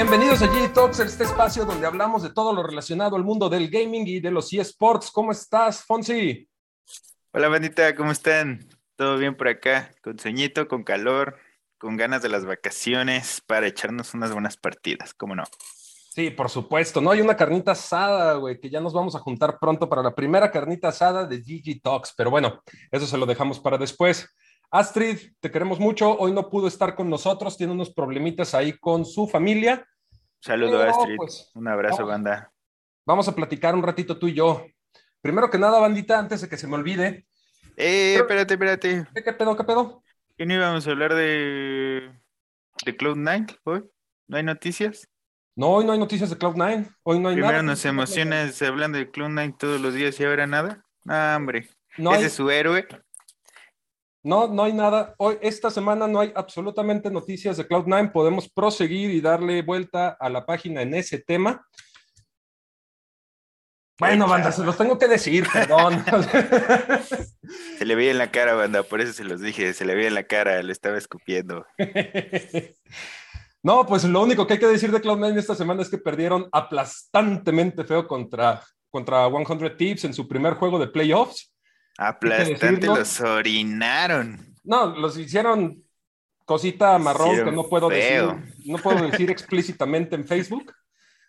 Bienvenidos 0.00 0.42
a 0.42 0.46
G-Talks, 0.46 1.00
este 1.00 1.24
espacio 1.24 1.64
donde 1.64 1.84
hablamos 1.84 2.22
de 2.22 2.30
todo 2.30 2.52
lo 2.52 2.62
relacionado 2.62 3.16
al 3.16 3.24
mundo 3.24 3.48
del 3.48 3.68
gaming 3.68 4.06
y 4.06 4.20
de 4.20 4.30
los 4.30 4.52
eSports. 4.52 5.10
¿Cómo 5.10 5.32
estás, 5.32 5.82
Fonsi? 5.82 6.48
Hola, 7.32 7.48
bandita, 7.48 7.92
¿cómo 7.96 8.12
están? 8.12 8.64
¿Todo 8.94 9.18
bien 9.18 9.36
por 9.36 9.48
acá? 9.48 9.90
Con 10.00 10.16
sueñito, 10.16 10.68
con 10.68 10.84
calor, 10.84 11.40
con 11.78 11.96
ganas 11.96 12.22
de 12.22 12.28
las 12.28 12.44
vacaciones 12.44 13.42
para 13.44 13.66
echarnos 13.66 14.14
unas 14.14 14.32
buenas 14.32 14.56
partidas, 14.56 15.14
¿cómo 15.14 15.34
no? 15.34 15.42
Sí, 16.14 16.30
por 16.30 16.48
supuesto, 16.48 17.00
¿no? 17.00 17.10
Hay 17.10 17.20
una 17.20 17.36
carnita 17.36 17.72
asada, 17.72 18.34
güey, 18.34 18.60
que 18.60 18.70
ya 18.70 18.80
nos 18.80 18.92
vamos 18.92 19.16
a 19.16 19.18
juntar 19.18 19.58
pronto 19.58 19.88
para 19.88 20.04
la 20.04 20.14
primera 20.14 20.52
carnita 20.52 20.90
asada 20.90 21.26
de 21.26 21.38
GG 21.38 21.82
Talks, 21.82 22.14
pero 22.16 22.30
bueno, 22.30 22.62
eso 22.92 23.04
se 23.04 23.18
lo 23.18 23.26
dejamos 23.26 23.58
para 23.58 23.76
después. 23.76 24.28
Astrid, 24.70 25.32
te 25.40 25.50
queremos 25.50 25.80
mucho. 25.80 26.16
Hoy 26.18 26.32
no 26.32 26.50
pudo 26.50 26.68
estar 26.68 26.94
con 26.94 27.08
nosotros, 27.08 27.56
tiene 27.56 27.72
unos 27.72 27.90
problemitas 27.90 28.54
ahí 28.54 28.72
con 28.78 29.04
su 29.04 29.26
familia. 29.26 29.86
Saludo, 30.40 30.82
Astrid. 30.82 31.16
Pues, 31.16 31.50
un 31.54 31.68
abrazo, 31.68 32.06
banda. 32.06 32.52
Vamos 33.06 33.26
a 33.28 33.34
platicar 33.34 33.74
un 33.74 33.82
ratito 33.82 34.18
tú 34.18 34.28
y 34.28 34.34
yo. 34.34 34.66
Primero 35.20 35.50
que 35.50 35.58
nada, 35.58 35.80
bandita, 35.80 36.18
antes 36.18 36.42
de 36.42 36.48
que 36.48 36.56
se 36.56 36.66
me 36.66 36.74
olvide. 36.74 37.26
Eh, 37.76 38.16
espérate, 38.16 38.54
espérate. 38.54 39.06
¿Qué, 39.14 39.32
pedo, 39.32 39.56
qué 39.56 39.64
pedo? 39.64 40.02
¿Qué 40.36 40.46
no 40.46 40.54
íbamos 40.54 40.86
a 40.86 40.90
hablar 40.90 41.14
de, 41.14 42.12
de 42.84 42.96
Cloud9 42.96 43.58
hoy? 43.64 43.84
¿No 44.28 44.36
hay 44.36 44.42
noticias? 44.42 45.08
No, 45.56 45.70
hoy 45.70 45.84
no 45.84 45.92
hay 45.92 45.98
noticias 45.98 46.30
de 46.30 46.38
Cloud9. 46.38 46.94
Hoy 47.02 47.18
no 47.18 47.30
hay 47.30 47.34
Primero 47.36 47.52
nada. 47.54 47.62
nos 47.64 47.84
emociona 47.84 48.48
hablando 48.66 48.98
de 48.98 49.10
Cloud9 49.10 49.56
todos 49.58 49.80
los 49.80 49.94
días 49.94 50.20
y 50.20 50.24
ahora 50.24 50.46
nada. 50.46 50.84
Ah, 51.06 51.34
hombre. 51.36 51.68
Ese 51.96 52.26
es 52.26 52.32
su 52.34 52.50
héroe. 52.50 52.86
No, 54.22 54.48
no 54.48 54.64
hay 54.64 54.72
nada. 54.72 55.14
Hoy, 55.18 55.38
esta 55.40 55.70
semana 55.70 56.06
no 56.06 56.20
hay 56.20 56.32
absolutamente 56.34 57.10
noticias 57.10 57.56
de 57.56 57.68
Cloud9. 57.68 58.12
Podemos 58.12 58.48
proseguir 58.48 59.10
y 59.10 59.20
darle 59.20 59.62
vuelta 59.62 60.16
a 60.18 60.28
la 60.28 60.44
página 60.44 60.82
en 60.82 60.94
ese 60.94 61.18
tema. 61.18 61.64
Bueno, 63.98 64.28
banda, 64.28 64.52
se 64.52 64.62
los 64.62 64.76
tengo 64.76 64.96
que 64.96 65.08
decir, 65.08 65.44
perdón. 65.52 66.04
se 67.78 67.84
le 67.84 67.94
veía 67.96 68.12
en 68.12 68.18
la 68.18 68.30
cara, 68.30 68.54
banda, 68.54 68.84
por 68.84 69.00
eso 69.00 69.12
se 69.12 69.24
los 69.24 69.40
dije, 69.40 69.74
se 69.74 69.84
le 69.84 69.94
veía 69.96 70.08
en 70.08 70.14
la 70.14 70.24
cara, 70.24 70.62
le 70.62 70.72
estaba 70.72 70.98
escupiendo. 70.98 71.66
No, 73.60 73.84
pues 73.84 74.04
lo 74.04 74.22
único 74.22 74.46
que 74.46 74.54
hay 74.54 74.58
que 74.60 74.66
decir 74.66 74.92
de 74.92 75.02
Cloud9 75.02 75.36
esta 75.36 75.54
semana 75.54 75.82
es 75.82 75.90
que 75.90 75.98
perdieron 75.98 76.48
aplastantemente 76.52 77.84
feo 77.84 78.06
contra, 78.06 78.62
contra 78.88 79.28
100 79.28 79.76
Tips 79.76 80.04
en 80.04 80.14
su 80.14 80.28
primer 80.28 80.54
juego 80.54 80.78
de 80.78 80.86
playoffs. 80.86 81.52
Aplastante, 81.98 82.86
los 82.86 83.20
orinaron. 83.20 84.54
No, 84.62 84.96
los 84.96 85.18
hicieron 85.18 85.82
cosita 86.44 86.96
marrón 86.98 87.44
que 87.44 87.52
no 87.52 87.68
puedo 87.68 87.88
decir, 87.88 88.22
no 88.64 88.78
puedo 88.78 89.06
decir 89.10 89.30
explícitamente 89.30 90.14
en 90.14 90.26
Facebook, 90.26 90.72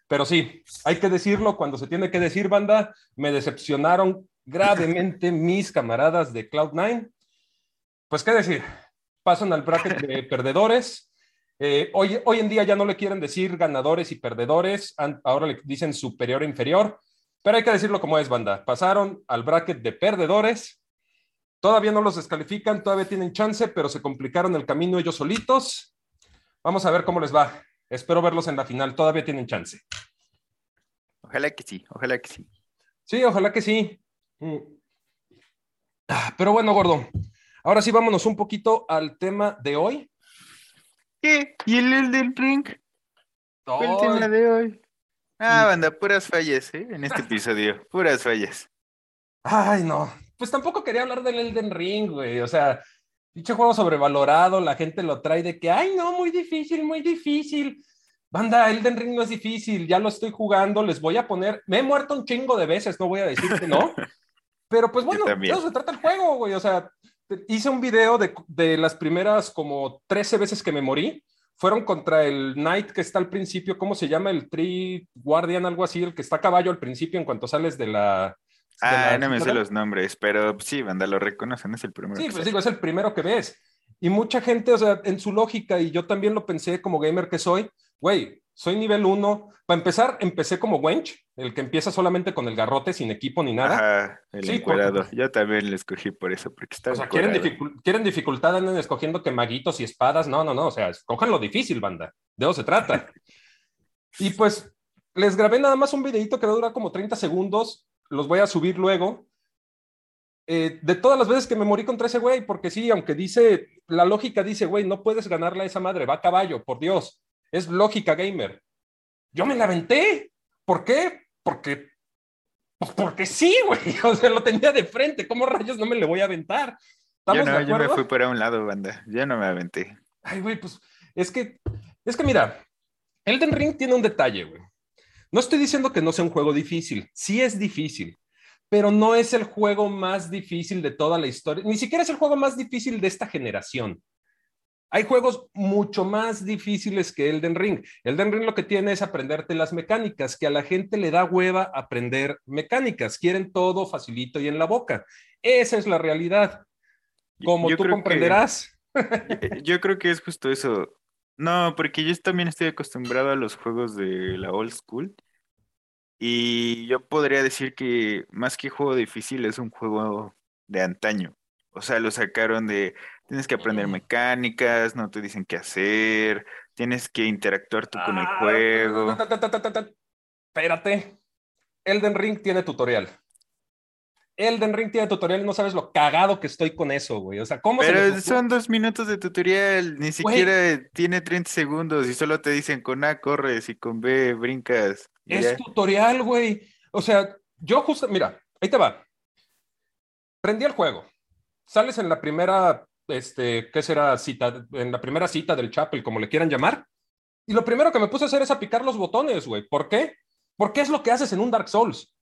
pero 0.08 0.26
sí, 0.26 0.64
hay 0.86 0.98
que 0.98 1.10
decirlo 1.10 1.58
cuando 1.58 1.78
se 1.78 1.88
tiene 1.88 2.12
que 2.12 2.20
decir, 2.20 2.48
banda, 2.50 2.94
me 3.16 3.32
decepcionaron 3.32 4.30
gravemente 4.46 5.32
mis 5.32 5.72
camaradas 5.72 6.32
de 6.34 6.50
Cloud9. 6.50 7.10
Pues 8.08 8.24
qué 8.24 8.32
decir, 8.32 8.64
pasan 9.24 9.52
al 9.52 9.64
bracket 9.64 10.00
de 10.00 10.24
perdedores. 10.30 11.12
Eh, 11.58 11.90
hoy, 11.94 12.20
hoy 12.26 12.40
en 12.40 12.48
día 12.48 12.64
ya 12.64 12.76
no 12.76 12.86
le 12.86 12.96
quieren 12.96 13.20
decir 13.20 13.58
ganadores 13.58 14.12
y 14.12 14.16
perdedores, 14.20 14.96
ahora 15.24 15.48
le 15.48 15.60
dicen 15.64 15.94
superior 15.94 16.44
e 16.44 16.46
inferior. 16.46 17.00
Pero 17.42 17.58
hay 17.58 17.64
que 17.64 17.72
decirlo 17.72 18.02
como 18.02 18.18
es, 18.18 18.28
banda. 18.28 18.66
Pasaron 18.66 19.24
al 19.28 19.44
bracket 19.44 19.82
de 19.82 19.94
perdedores. 19.94 20.82
Todavía 21.60 21.92
no 21.92 22.02
los 22.02 22.16
descalifican, 22.16 22.84
todavía 22.84 23.08
tienen 23.08 23.34
chance, 23.34 23.68
pero 23.68 23.90
se 23.90 24.02
complicaron 24.02 24.56
el 24.56 24.66
camino 24.66 24.98
ellos 24.98 25.16
solitos. 25.16 25.96
Vamos 26.64 26.86
a 26.86 26.92
ver 26.92 27.04
cómo 27.04 27.20
les 27.20 27.34
va. 27.34 27.64
Espero 27.90 28.22
verlos 28.22 28.48
en 28.48 28.56
la 28.56 28.66
final. 28.66 28.96
Todavía 28.96 29.26
tienen 29.26 29.48
chance. 29.48 29.82
Ojalá 31.22 31.50
que 31.52 31.64
sí, 31.64 31.86
ojalá 31.90 32.20
que 32.20 32.30
sí. 32.30 32.48
Sí, 33.04 33.24
ojalá 33.24 33.52
que 33.52 33.62
sí. 33.62 34.02
Mm. 34.40 34.58
Ah, 36.08 36.34
pero 36.38 36.52
bueno, 36.52 36.74
gordo. 36.74 37.08
Ahora 37.64 37.82
sí, 37.82 37.92
vámonos 37.92 38.26
un 38.26 38.36
poquito 38.36 38.86
al 38.88 39.18
tema 39.18 39.58
de 39.62 39.76
hoy. 39.76 40.12
¿Qué? 41.22 41.56
¿Y 41.66 41.78
el 41.78 42.12
del 42.12 42.36
Ring? 42.36 42.68
El 43.66 43.98
tema 44.00 44.28
de 44.28 44.52
hoy. 44.52 44.82
Ah, 45.40 45.66
banda, 45.66 45.90
puras 45.90 46.28
fallas, 46.28 46.74
¿eh? 46.74 46.86
En 46.92 47.04
este 47.06 47.22
episodio, 47.22 47.82
puras 47.90 48.22
fallas. 48.22 48.70
Ay, 49.44 49.84
no. 49.84 50.14
Pues 50.38 50.52
tampoco 50.52 50.84
quería 50.84 51.04
hablar 51.04 51.24
del 51.24 51.40
Elden 51.40 51.72
Ring, 51.72 52.12
güey. 52.12 52.42
O 52.42 52.48
sea, 52.48 52.82
dicho 53.34 53.56
juego 53.56 53.74
sobrevalorado, 53.74 54.60
la 54.60 54.76
gente 54.76 55.02
lo 55.02 55.22
trae 55.22 55.42
de 55.42 55.58
que, 55.58 55.72
ay, 55.72 55.96
no, 55.96 56.12
muy 56.12 56.30
difícil, 56.30 56.84
muy 56.84 57.02
difícil. 57.02 57.82
Banda, 58.30 58.70
Elden 58.70 58.98
Ring 58.98 59.16
no 59.16 59.22
es 59.24 59.30
difícil, 59.30 59.88
ya 59.88 59.98
lo 59.98 60.10
estoy 60.10 60.32
jugando, 60.32 60.84
les 60.84 61.02
voy 61.02 61.18
a 61.18 61.28
poner, 61.28 61.64
me 61.66 61.80
he 61.80 61.84
muerto 61.84 62.14
un 62.14 62.26
chingo 62.26 62.58
de 62.58 62.68
veces, 62.68 63.00
no 63.00 63.08
voy 63.08 63.22
a 63.22 63.26
decir 63.26 63.52
que 63.60 63.68
no, 63.68 63.94
pero 64.68 64.92
pues 64.92 65.04
bueno, 65.04 65.26
de 65.26 65.48
eso 65.48 65.62
se 65.64 65.72
trata 65.72 65.92
el 65.92 65.98
juego, 65.98 66.36
güey, 66.36 66.54
o 66.54 66.60
sea, 66.60 66.92
hice 67.48 67.70
un 67.70 67.82
video 67.82 68.20
de, 68.20 68.36
de 68.48 68.78
las 68.78 68.94
primeras 68.94 69.50
como 69.50 70.04
13 70.06 70.38
veces 70.38 70.62
que 70.62 70.72
me 70.72 70.82
morí, 70.82 71.24
fueron 71.60 71.84
contra 71.84 72.24
el 72.24 72.54
Knight 72.54 72.92
que 72.92 73.02
está 73.02 73.20
al 73.20 73.30
principio, 73.30 73.78
¿cómo 73.78 73.94
se 73.94 74.08
llama? 74.08 74.32
El 74.32 74.50
Tree 74.50 75.08
Guardian, 75.14 75.66
algo 75.66 75.84
así, 75.84 76.02
el 76.02 76.16
que 76.16 76.22
está 76.22 76.38
a 76.38 76.42
caballo 76.42 76.72
al 76.72 76.80
principio 76.80 77.20
en 77.20 77.26
cuanto 77.26 77.48
sales 77.48 77.78
de 77.78 77.88
la... 77.88 78.36
ah, 78.82 79.18
no 79.20 79.30
me 79.30 79.42
sé 79.42 79.54
los 79.54 79.70
nombres, 79.70 80.16
pero 80.16 80.58
sí, 80.60 80.82
banda, 80.82 81.06
lo 81.06 81.20
reconocen, 81.20 81.74
es 81.74 81.84
el 81.84 81.92
primero. 81.92 82.20
Sí, 82.20 82.30
pues 82.32 82.46
digo, 82.46 82.60
es 82.60 82.66
el 82.66 82.80
primero 82.80 83.14
que 83.14 83.22
ves. 83.22 83.62
Y 84.00 84.10
mucha 84.10 84.40
gente, 84.40 84.72
o 84.72 84.78
sea, 84.78 85.02
en 85.04 85.20
su 85.20 85.34
lógica, 85.34 85.82
y 85.82 85.92
yo 85.92 86.08
también 86.08 86.34
lo 86.34 86.46
pensé 86.46 86.82
como 86.82 86.98
gamer 86.98 87.28
que 87.28 87.38
soy, 87.38 87.70
güey, 88.00 88.42
soy 88.60 88.76
nivel 88.76 89.06
1. 89.06 89.54
Para 89.66 89.78
empezar, 89.78 90.18
empecé 90.20 90.60
como 90.60 90.78
Wench, 90.78 91.18
el 91.38 91.54
que 91.54 91.62
empieza 91.62 91.92
solamente 91.92 92.34
con 92.34 92.46
el 92.50 92.58
garrote, 92.58 92.92
sin 92.92 93.10
equipo 93.10 93.42
ni 93.42 93.54
nada. 93.54 93.76
Ajá, 93.76 94.20
el 94.34 94.44
sí, 94.44 94.64
yo 95.14 95.32
también 95.32 95.70
le 95.70 95.78
escogí 95.78 96.12
por 96.12 96.34
eso, 96.34 96.54
porque 96.54 96.76
está. 96.76 96.92
O 96.92 96.96
sea, 96.96 97.08
quieren, 97.08 97.58
quieren, 97.82 98.04
dificultad 98.04 98.58
en 98.58 98.68
escogiendo 98.76 99.24
que 99.24 99.32
maguitos 99.32 99.80
y 99.80 99.86
espadas. 99.86 100.28
No, 100.28 100.44
no, 100.44 100.54
no. 100.54 100.68
O 100.68 100.72
sea, 100.72 100.90
escojan 100.90 101.32
lo 101.32 101.40
difícil, 101.40 101.80
banda. 101.80 102.14
De 102.36 102.46
eso 102.46 102.54
se 102.54 102.66
trata. 102.66 103.10
y 104.20 104.32
pues 104.32 104.70
les 105.14 105.38
grabé 105.38 105.58
nada 105.58 105.78
más 105.78 105.94
un 105.94 106.04
videito 106.04 106.38
que 106.38 106.46
va 106.46 106.52
a 106.52 106.56
durar 106.56 106.74
como 106.74 106.92
30 106.92 107.16
segundos. 107.16 107.88
Los 108.10 108.28
voy 108.28 108.40
a 108.40 108.48
subir 108.48 108.78
luego. 108.78 109.26
Eh, 110.48 110.80
de 110.82 110.96
todas 110.96 111.18
las 111.18 111.30
veces 111.30 111.48
que 111.48 111.56
me 111.56 111.64
morí 111.64 111.86
contra 111.86 112.08
ese 112.08 112.20
güey, 112.20 112.46
porque 112.46 112.72
sí, 112.72 112.92
aunque 112.92 113.16
dice, 113.16 113.68
la 113.88 114.04
lógica 114.04 114.44
dice, 114.44 114.66
güey, 114.66 114.84
no 114.84 115.02
puedes 115.02 115.30
ganarle 115.30 115.64
a 115.64 115.68
esa 115.68 115.80
madre, 115.80 116.06
va 116.06 116.16
a 116.16 116.22
caballo, 116.22 116.62
por 116.66 116.80
Dios. 116.80 117.22
Es 117.52 117.68
lógica 117.68 118.16
gamer. 118.16 118.62
Yo 119.32 119.46
me 119.46 119.56
la 119.56 119.66
aventé. 119.66 120.32
¿Por 120.66 120.84
qué? 120.84 121.28
Porque, 121.44 121.92
pues 122.78 122.92
porque 122.92 123.26
sí, 123.26 123.56
güey. 123.66 123.80
O 124.04 124.16
sea, 124.16 124.30
lo 124.30 124.44
tenía 124.44 124.72
de 124.72 124.84
frente. 124.84 125.28
¿Cómo 125.28 125.46
rayos 125.46 125.78
no 125.78 125.86
me 125.86 125.96
le 125.96 126.06
voy 126.06 126.22
a 126.22 126.26
aventar? 126.26 126.78
Yo 127.28 127.46
no, 127.46 127.62
yo 127.62 127.78
me 127.78 127.90
fui 127.90 128.06
por 128.06 128.22
un 128.22 128.40
lado, 128.40 128.66
banda. 128.66 129.04
Yo 129.08 129.26
no 129.26 129.38
me 129.38 129.46
aventé. 129.46 129.98
Ay, 130.24 130.42
güey, 130.42 130.60
pues 130.60 130.80
es 131.16 131.32
que, 131.32 131.60
es 132.06 132.18
que 132.18 132.24
mira, 132.24 132.64
Elden 133.26 133.52
Ring 133.52 133.78
tiene 133.78 133.94
un 133.94 134.02
detalle, 134.02 134.46
güey. 134.46 134.62
No 135.32 135.40
estoy 135.40 135.60
diciendo 135.60 135.94
que 135.94 136.02
no 136.02 136.12
sea 136.12 136.26
un 136.26 136.32
juego 136.32 136.54
difícil. 136.54 137.10
Sí 137.14 137.42
es 137.42 137.60
difícil, 137.60 138.18
pero 138.68 138.92
no 138.92 139.16
es 139.16 139.34
el 139.34 139.44
juego 139.44 139.90
más 139.90 140.32
difícil 140.32 140.82
de 140.82 140.92
toda 140.92 141.18
la 141.20 141.28
historia. 141.28 141.64
Ni 141.64 141.78
siquiera 141.78 142.04
es 142.04 142.10
el 142.10 142.16
juego 142.16 142.36
más 142.36 142.58
difícil 142.58 143.00
de 143.00 143.08
esta 143.08 143.28
generación. 143.28 144.02
Hay 144.92 145.04
juegos 145.04 145.48
mucho 145.54 146.04
más 146.04 146.44
difíciles 146.44 147.14
que 147.14 147.30
Elden 147.30 147.56
Ring. 147.56 147.86
Elden 148.04 148.32
Ring 148.32 148.44
lo 148.44 148.56
que 148.56 148.64
tiene 148.64 148.92
es 148.92 149.02
aprenderte 149.02 149.54
las 149.54 149.72
mecánicas, 149.72 150.38
que 150.38 150.48
a 150.48 150.50
la 150.50 150.64
gente 150.64 150.98
le 150.98 151.12
da 151.12 151.26
hueva 151.26 151.72
aprender 151.74 152.40
mecánicas. 152.46 153.20
Quieren 153.20 153.52
todo 153.52 153.86
facilito 153.86 154.40
y 154.40 154.48
en 154.48 154.58
la 154.58 154.66
boca. 154.66 155.06
Esa 155.44 155.78
es 155.78 155.86
la 155.86 156.00
realidad. 156.00 156.64
Como 157.44 157.70
tú 157.76 157.88
comprenderás. 157.88 158.78
yo 159.64 159.80
creo 159.80 160.00
que 160.00 160.10
es 160.10 160.22
justo 160.22 160.52
eso. 160.52 160.92
No, 161.38 161.74
porque 161.78 162.04
yo 162.04 162.14
también 162.18 162.50
estoy 162.50 162.68
acostumbrado 162.68 163.30
a 163.30 163.36
los 163.36 163.56
juegos 163.56 163.96
de 163.96 164.38
la 164.38 164.52
old 164.52 164.72
school. 164.72 165.16
Y 166.18 166.86
yo 166.88 167.08
podría 167.08 167.42
decir 167.44 167.76
que 167.76 168.26
más 168.30 168.58
que 168.58 168.70
juego 168.70 168.96
difícil 168.96 169.46
es 169.46 169.58
un 169.58 169.70
juego 169.70 170.36
de 170.68 170.82
antaño. 170.82 171.38
O 171.72 171.82
sea, 171.82 172.00
lo 172.00 172.12
sacaron 172.12 172.68
de 172.68 172.94
Tienes 173.30 173.48
que 173.48 173.56
aprender 173.56 173.88
mecánicas, 173.88 174.96
no 174.96 175.10
te 175.12 175.22
dicen 175.22 175.46
qué 175.46 175.58
hacer, 175.58 176.46
tienes 176.74 177.08
que 177.10 177.26
interactuar 177.26 177.86
tú 177.86 178.00
con 178.04 178.18
el 178.18 178.26
ah, 178.28 178.38
juego. 178.40 179.16
Espérate. 180.48 181.20
Elden 181.86 182.16
Ring 182.16 182.42
tiene 182.42 182.64
tutorial. 182.64 183.08
Elden 184.36 184.74
Ring 184.74 184.92
tiene 184.92 185.08
tutorial, 185.08 185.46
no 185.46 185.54
sabes 185.54 185.76
lo 185.76 185.92
cagado 185.92 186.40
que 186.40 186.48
estoy 186.48 186.74
con 186.76 186.92
eso, 186.92 187.20
güey. 187.20 187.40
O 187.40 187.46
sea, 187.46 187.62
¿cómo 187.62 187.82
Pero 187.82 188.20
son 188.20 188.48
dos 188.48 188.68
minutos 188.68 189.06
de 189.08 189.20
tutorial, 189.20 190.00
ni 190.00 190.12
siquiera 190.12 190.82
tiene 190.94 191.22
30 191.22 191.52
segundos 191.52 192.08
y 192.08 192.16
solo 192.16 192.42
te 192.42 192.50
dicen 192.50 192.82
con 192.82 193.04
A 193.04 193.20
corres 193.20 193.70
y 193.70 193.76
con 193.76 194.02
B 194.02 194.34
brincas. 194.34 195.08
Es 195.28 195.56
tutorial, 195.56 196.24
güey. 196.24 196.62
O 196.92 197.02
sea, 197.02 197.36
yo 197.58 197.82
justo, 197.84 198.08
mira, 198.08 198.42
ahí 198.60 198.70
te 198.70 198.78
va. 198.78 199.06
Prendí 200.42 200.66
el 200.66 200.72
juego. 200.72 201.06
Sales 201.68 202.00
en 202.00 202.10
la 202.10 202.20
primera 202.20 202.89
este, 203.10 203.70
¿qué 203.72 203.82
será? 203.82 204.18
Cita, 204.18 204.66
en 204.74 204.92
la 204.92 205.02
primera 205.02 205.28
cita 205.28 205.56
del 205.56 205.72
Chapel, 205.72 206.04
como 206.04 206.20
le 206.20 206.30
quieran 206.30 206.50
llamar. 206.50 206.86
Y 207.48 207.54
lo 207.54 207.66
primero 207.66 207.92
que 207.92 208.00
me 208.00 208.08
puse 208.08 208.26
a 208.26 208.28
hacer 208.28 208.42
es 208.42 208.52
a 208.52 208.60
picar 208.60 208.86
los 208.86 208.98
botones, 208.98 209.48
güey. 209.48 209.68
¿Por 209.68 209.90
qué? 209.90 210.16
Porque 210.56 210.82
es 210.82 210.90
lo 210.90 211.02
que 211.04 211.12
haces 211.12 211.34
en 211.34 211.40
un 211.40 211.52
Dark 211.52 211.70
Souls. 211.70 212.14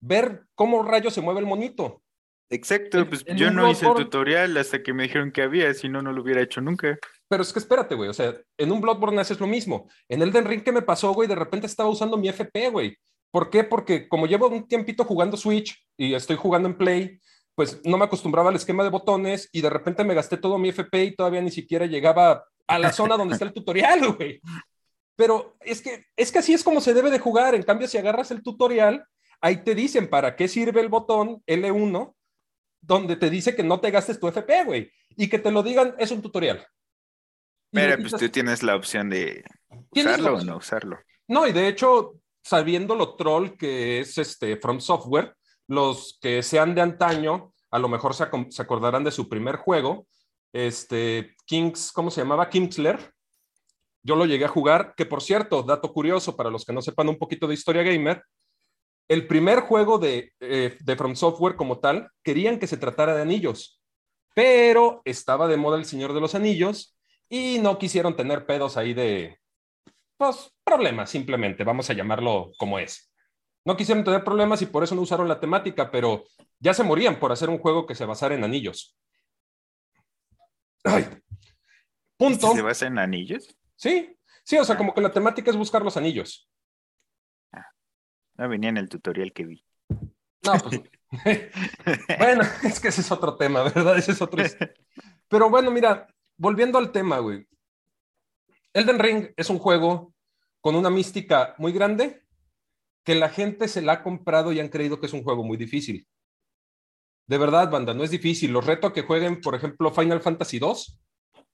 Ver 0.00 0.44
cómo 0.54 0.82
rayo 0.82 1.10
se 1.10 1.20
mueve 1.20 1.40
el 1.40 1.46
monito. 1.46 2.02
Exacto, 2.50 3.06
pues 3.06 3.24
yo 3.36 3.50
no 3.50 3.70
hice 3.70 3.86
el 3.86 3.94
tutorial 3.94 4.56
hasta 4.56 4.82
que 4.82 4.94
me 4.94 5.02
dijeron 5.02 5.32
que 5.32 5.42
había, 5.42 5.72
si 5.74 5.88
no, 5.88 6.00
no 6.00 6.12
lo 6.12 6.22
hubiera 6.22 6.40
hecho 6.40 6.62
nunca. 6.62 6.98
Pero 7.28 7.42
es 7.42 7.52
que 7.52 7.58
espérate, 7.58 7.94
güey, 7.94 8.08
o 8.08 8.14
sea, 8.14 8.34
en 8.56 8.72
un 8.72 8.80
Bloodborne 8.80 9.20
haces 9.20 9.38
lo 9.38 9.46
mismo. 9.46 9.88
En 10.08 10.22
el 10.22 10.32
Den 10.32 10.46
Ring 10.46 10.62
que 10.62 10.72
me 10.72 10.80
pasó, 10.80 11.12
güey, 11.12 11.28
de 11.28 11.34
repente 11.34 11.66
estaba 11.66 11.90
usando 11.90 12.16
mi 12.16 12.28
FP, 12.28 12.70
güey. 12.70 12.96
¿Por 13.30 13.50
qué? 13.50 13.64
Porque 13.64 14.08
como 14.08 14.26
llevo 14.26 14.48
un 14.48 14.66
tiempito 14.66 15.04
jugando 15.04 15.36
Switch 15.36 15.78
y 15.96 16.14
estoy 16.14 16.36
jugando 16.36 16.68
en 16.68 16.78
Play, 16.78 17.20
pues 17.58 17.80
no 17.84 17.98
me 17.98 18.04
acostumbraba 18.04 18.50
al 18.50 18.54
esquema 18.54 18.84
de 18.84 18.88
botones 18.88 19.48
y 19.50 19.62
de 19.62 19.68
repente 19.68 20.04
me 20.04 20.14
gasté 20.14 20.36
todo 20.36 20.58
mi 20.58 20.68
FP 20.68 21.02
y 21.02 21.16
todavía 21.16 21.40
ni 21.40 21.50
siquiera 21.50 21.86
llegaba 21.86 22.44
a 22.68 22.78
la 22.78 22.92
zona 22.92 23.16
donde 23.16 23.32
está 23.32 23.46
el 23.46 23.52
tutorial, 23.52 24.12
güey. 24.14 24.40
Pero 25.16 25.56
es 25.58 25.82
que, 25.82 26.06
es 26.14 26.30
que 26.30 26.38
así 26.38 26.54
es 26.54 26.62
como 26.62 26.80
se 26.80 26.94
debe 26.94 27.10
de 27.10 27.18
jugar. 27.18 27.56
En 27.56 27.64
cambio, 27.64 27.88
si 27.88 27.98
agarras 27.98 28.30
el 28.30 28.44
tutorial, 28.44 29.04
ahí 29.40 29.64
te 29.64 29.74
dicen 29.74 30.08
para 30.08 30.36
qué 30.36 30.46
sirve 30.46 30.80
el 30.80 30.88
botón 30.88 31.42
L1 31.48 32.14
donde 32.80 33.16
te 33.16 33.28
dice 33.28 33.56
que 33.56 33.64
no 33.64 33.80
te 33.80 33.90
gastes 33.90 34.20
tu 34.20 34.28
FP, 34.28 34.62
güey, 34.62 34.92
y 35.16 35.28
que 35.28 35.40
te 35.40 35.50
lo 35.50 35.64
digan, 35.64 35.96
es 35.98 36.12
un 36.12 36.22
tutorial. 36.22 36.64
Pero 37.72 38.00
pues 38.00 38.12
tú 38.12 38.28
tienes 38.28 38.62
la 38.62 38.76
opción 38.76 39.10
de 39.10 39.42
usarlo 39.90 40.36
o 40.36 40.44
no 40.44 40.58
usarlo. 40.58 41.00
No, 41.26 41.44
y 41.48 41.52
de 41.52 41.66
hecho, 41.66 42.20
sabiendo 42.40 42.94
lo 42.94 43.16
troll 43.16 43.56
que 43.58 43.98
es 43.98 44.16
este 44.16 44.58
From 44.58 44.80
Software, 44.80 45.34
los 45.68 46.18
que 46.20 46.42
sean 46.42 46.74
de 46.74 46.80
antaño, 46.80 47.52
a 47.70 47.78
lo 47.78 47.88
mejor 47.88 48.14
se, 48.14 48.26
se 48.50 48.62
acordarán 48.62 49.04
de 49.04 49.10
su 49.10 49.28
primer 49.28 49.56
juego, 49.56 50.06
este 50.52 51.36
Kings, 51.44 51.92
¿cómo 51.92 52.10
se 52.10 52.22
llamaba? 52.22 52.48
Kingsler. 52.48 53.12
Yo 54.02 54.16
lo 54.16 54.24
llegué 54.24 54.46
a 54.46 54.48
jugar, 54.48 54.94
que 54.96 55.06
por 55.06 55.22
cierto, 55.22 55.62
dato 55.62 55.92
curioso 55.92 56.36
para 56.36 56.50
los 56.50 56.64
que 56.64 56.72
no 56.72 56.80
sepan 56.80 57.08
un 57.08 57.18
poquito 57.18 57.46
de 57.46 57.54
historia 57.54 57.82
gamer, 57.82 58.22
el 59.08 59.26
primer 59.26 59.60
juego 59.60 59.98
de, 59.98 60.32
eh, 60.40 60.76
de 60.80 60.96
From 60.96 61.16
Software 61.16 61.56
como 61.56 61.78
tal, 61.78 62.10
querían 62.22 62.58
que 62.58 62.66
se 62.66 62.76
tratara 62.76 63.14
de 63.14 63.22
anillos, 63.22 63.82
pero 64.34 65.02
estaba 65.04 65.48
de 65.48 65.56
moda 65.56 65.78
el 65.78 65.84
Señor 65.84 66.12
de 66.12 66.20
los 66.20 66.34
Anillos 66.34 66.96
y 67.28 67.58
no 67.58 67.78
quisieron 67.78 68.16
tener 68.16 68.46
pedos 68.46 68.76
ahí 68.76 68.94
de, 68.94 69.38
pues, 70.16 70.54
problemas, 70.62 71.10
simplemente, 71.10 71.64
vamos 71.64 71.88
a 71.90 71.94
llamarlo 71.94 72.52
como 72.58 72.78
es. 72.78 73.07
No 73.68 73.76
quisieron 73.76 74.02
tener 74.02 74.24
problemas 74.24 74.62
y 74.62 74.66
por 74.66 74.82
eso 74.82 74.94
no 74.94 75.02
usaron 75.02 75.28
la 75.28 75.38
temática, 75.38 75.90
pero 75.90 76.24
ya 76.58 76.72
se 76.72 76.82
morían 76.82 77.20
por 77.20 77.32
hacer 77.32 77.50
un 77.50 77.58
juego 77.58 77.84
que 77.84 77.94
se 77.94 78.06
basara 78.06 78.34
en 78.34 78.42
anillos. 78.42 78.96
Ay. 80.84 81.06
Punto. 82.16 82.54
¿Se 82.54 82.62
basa 82.62 82.86
en 82.86 82.98
anillos? 82.98 83.54
Sí, 83.76 84.16
sí, 84.42 84.56
o 84.56 84.64
sea, 84.64 84.78
como 84.78 84.94
que 84.94 85.02
la 85.02 85.12
temática 85.12 85.50
es 85.50 85.56
buscar 85.58 85.82
los 85.82 85.98
anillos. 85.98 86.48
No 88.36 88.48
venía 88.48 88.70
en 88.70 88.78
el 88.78 88.88
tutorial 88.88 89.34
que 89.34 89.44
vi. 89.44 89.62
No, 89.90 90.52
pues. 90.62 90.80
bueno, 92.18 92.44
es 92.64 92.80
que 92.80 92.88
ese 92.88 93.02
es 93.02 93.12
otro 93.12 93.36
tema, 93.36 93.64
¿verdad? 93.64 93.98
Ese 93.98 94.12
es 94.12 94.22
otro. 94.22 94.42
Pero 95.28 95.50
bueno, 95.50 95.70
mira, 95.70 96.06
volviendo 96.38 96.78
al 96.78 96.90
tema, 96.90 97.18
güey. 97.18 97.46
Elden 98.72 98.98
Ring 98.98 99.28
es 99.36 99.50
un 99.50 99.58
juego 99.58 100.14
con 100.62 100.74
una 100.74 100.88
mística 100.88 101.54
muy 101.58 101.72
grande 101.72 102.26
que 103.08 103.14
la 103.14 103.30
gente 103.30 103.68
se 103.68 103.80
la 103.80 103.94
ha 103.94 104.02
comprado 104.02 104.52
y 104.52 104.60
han 104.60 104.68
creído 104.68 105.00
que 105.00 105.06
es 105.06 105.14
un 105.14 105.22
juego 105.22 105.42
muy 105.42 105.56
difícil. 105.56 106.06
De 107.26 107.38
verdad, 107.38 107.70
banda, 107.70 107.94
no 107.94 108.04
es 108.04 108.10
difícil. 108.10 108.52
Los 108.52 108.66
reto 108.66 108.86
a 108.86 108.92
que 108.92 109.00
jueguen, 109.00 109.40
por 109.40 109.54
ejemplo, 109.54 109.90
Final 109.90 110.20
Fantasy 110.20 110.58
II 110.58 110.74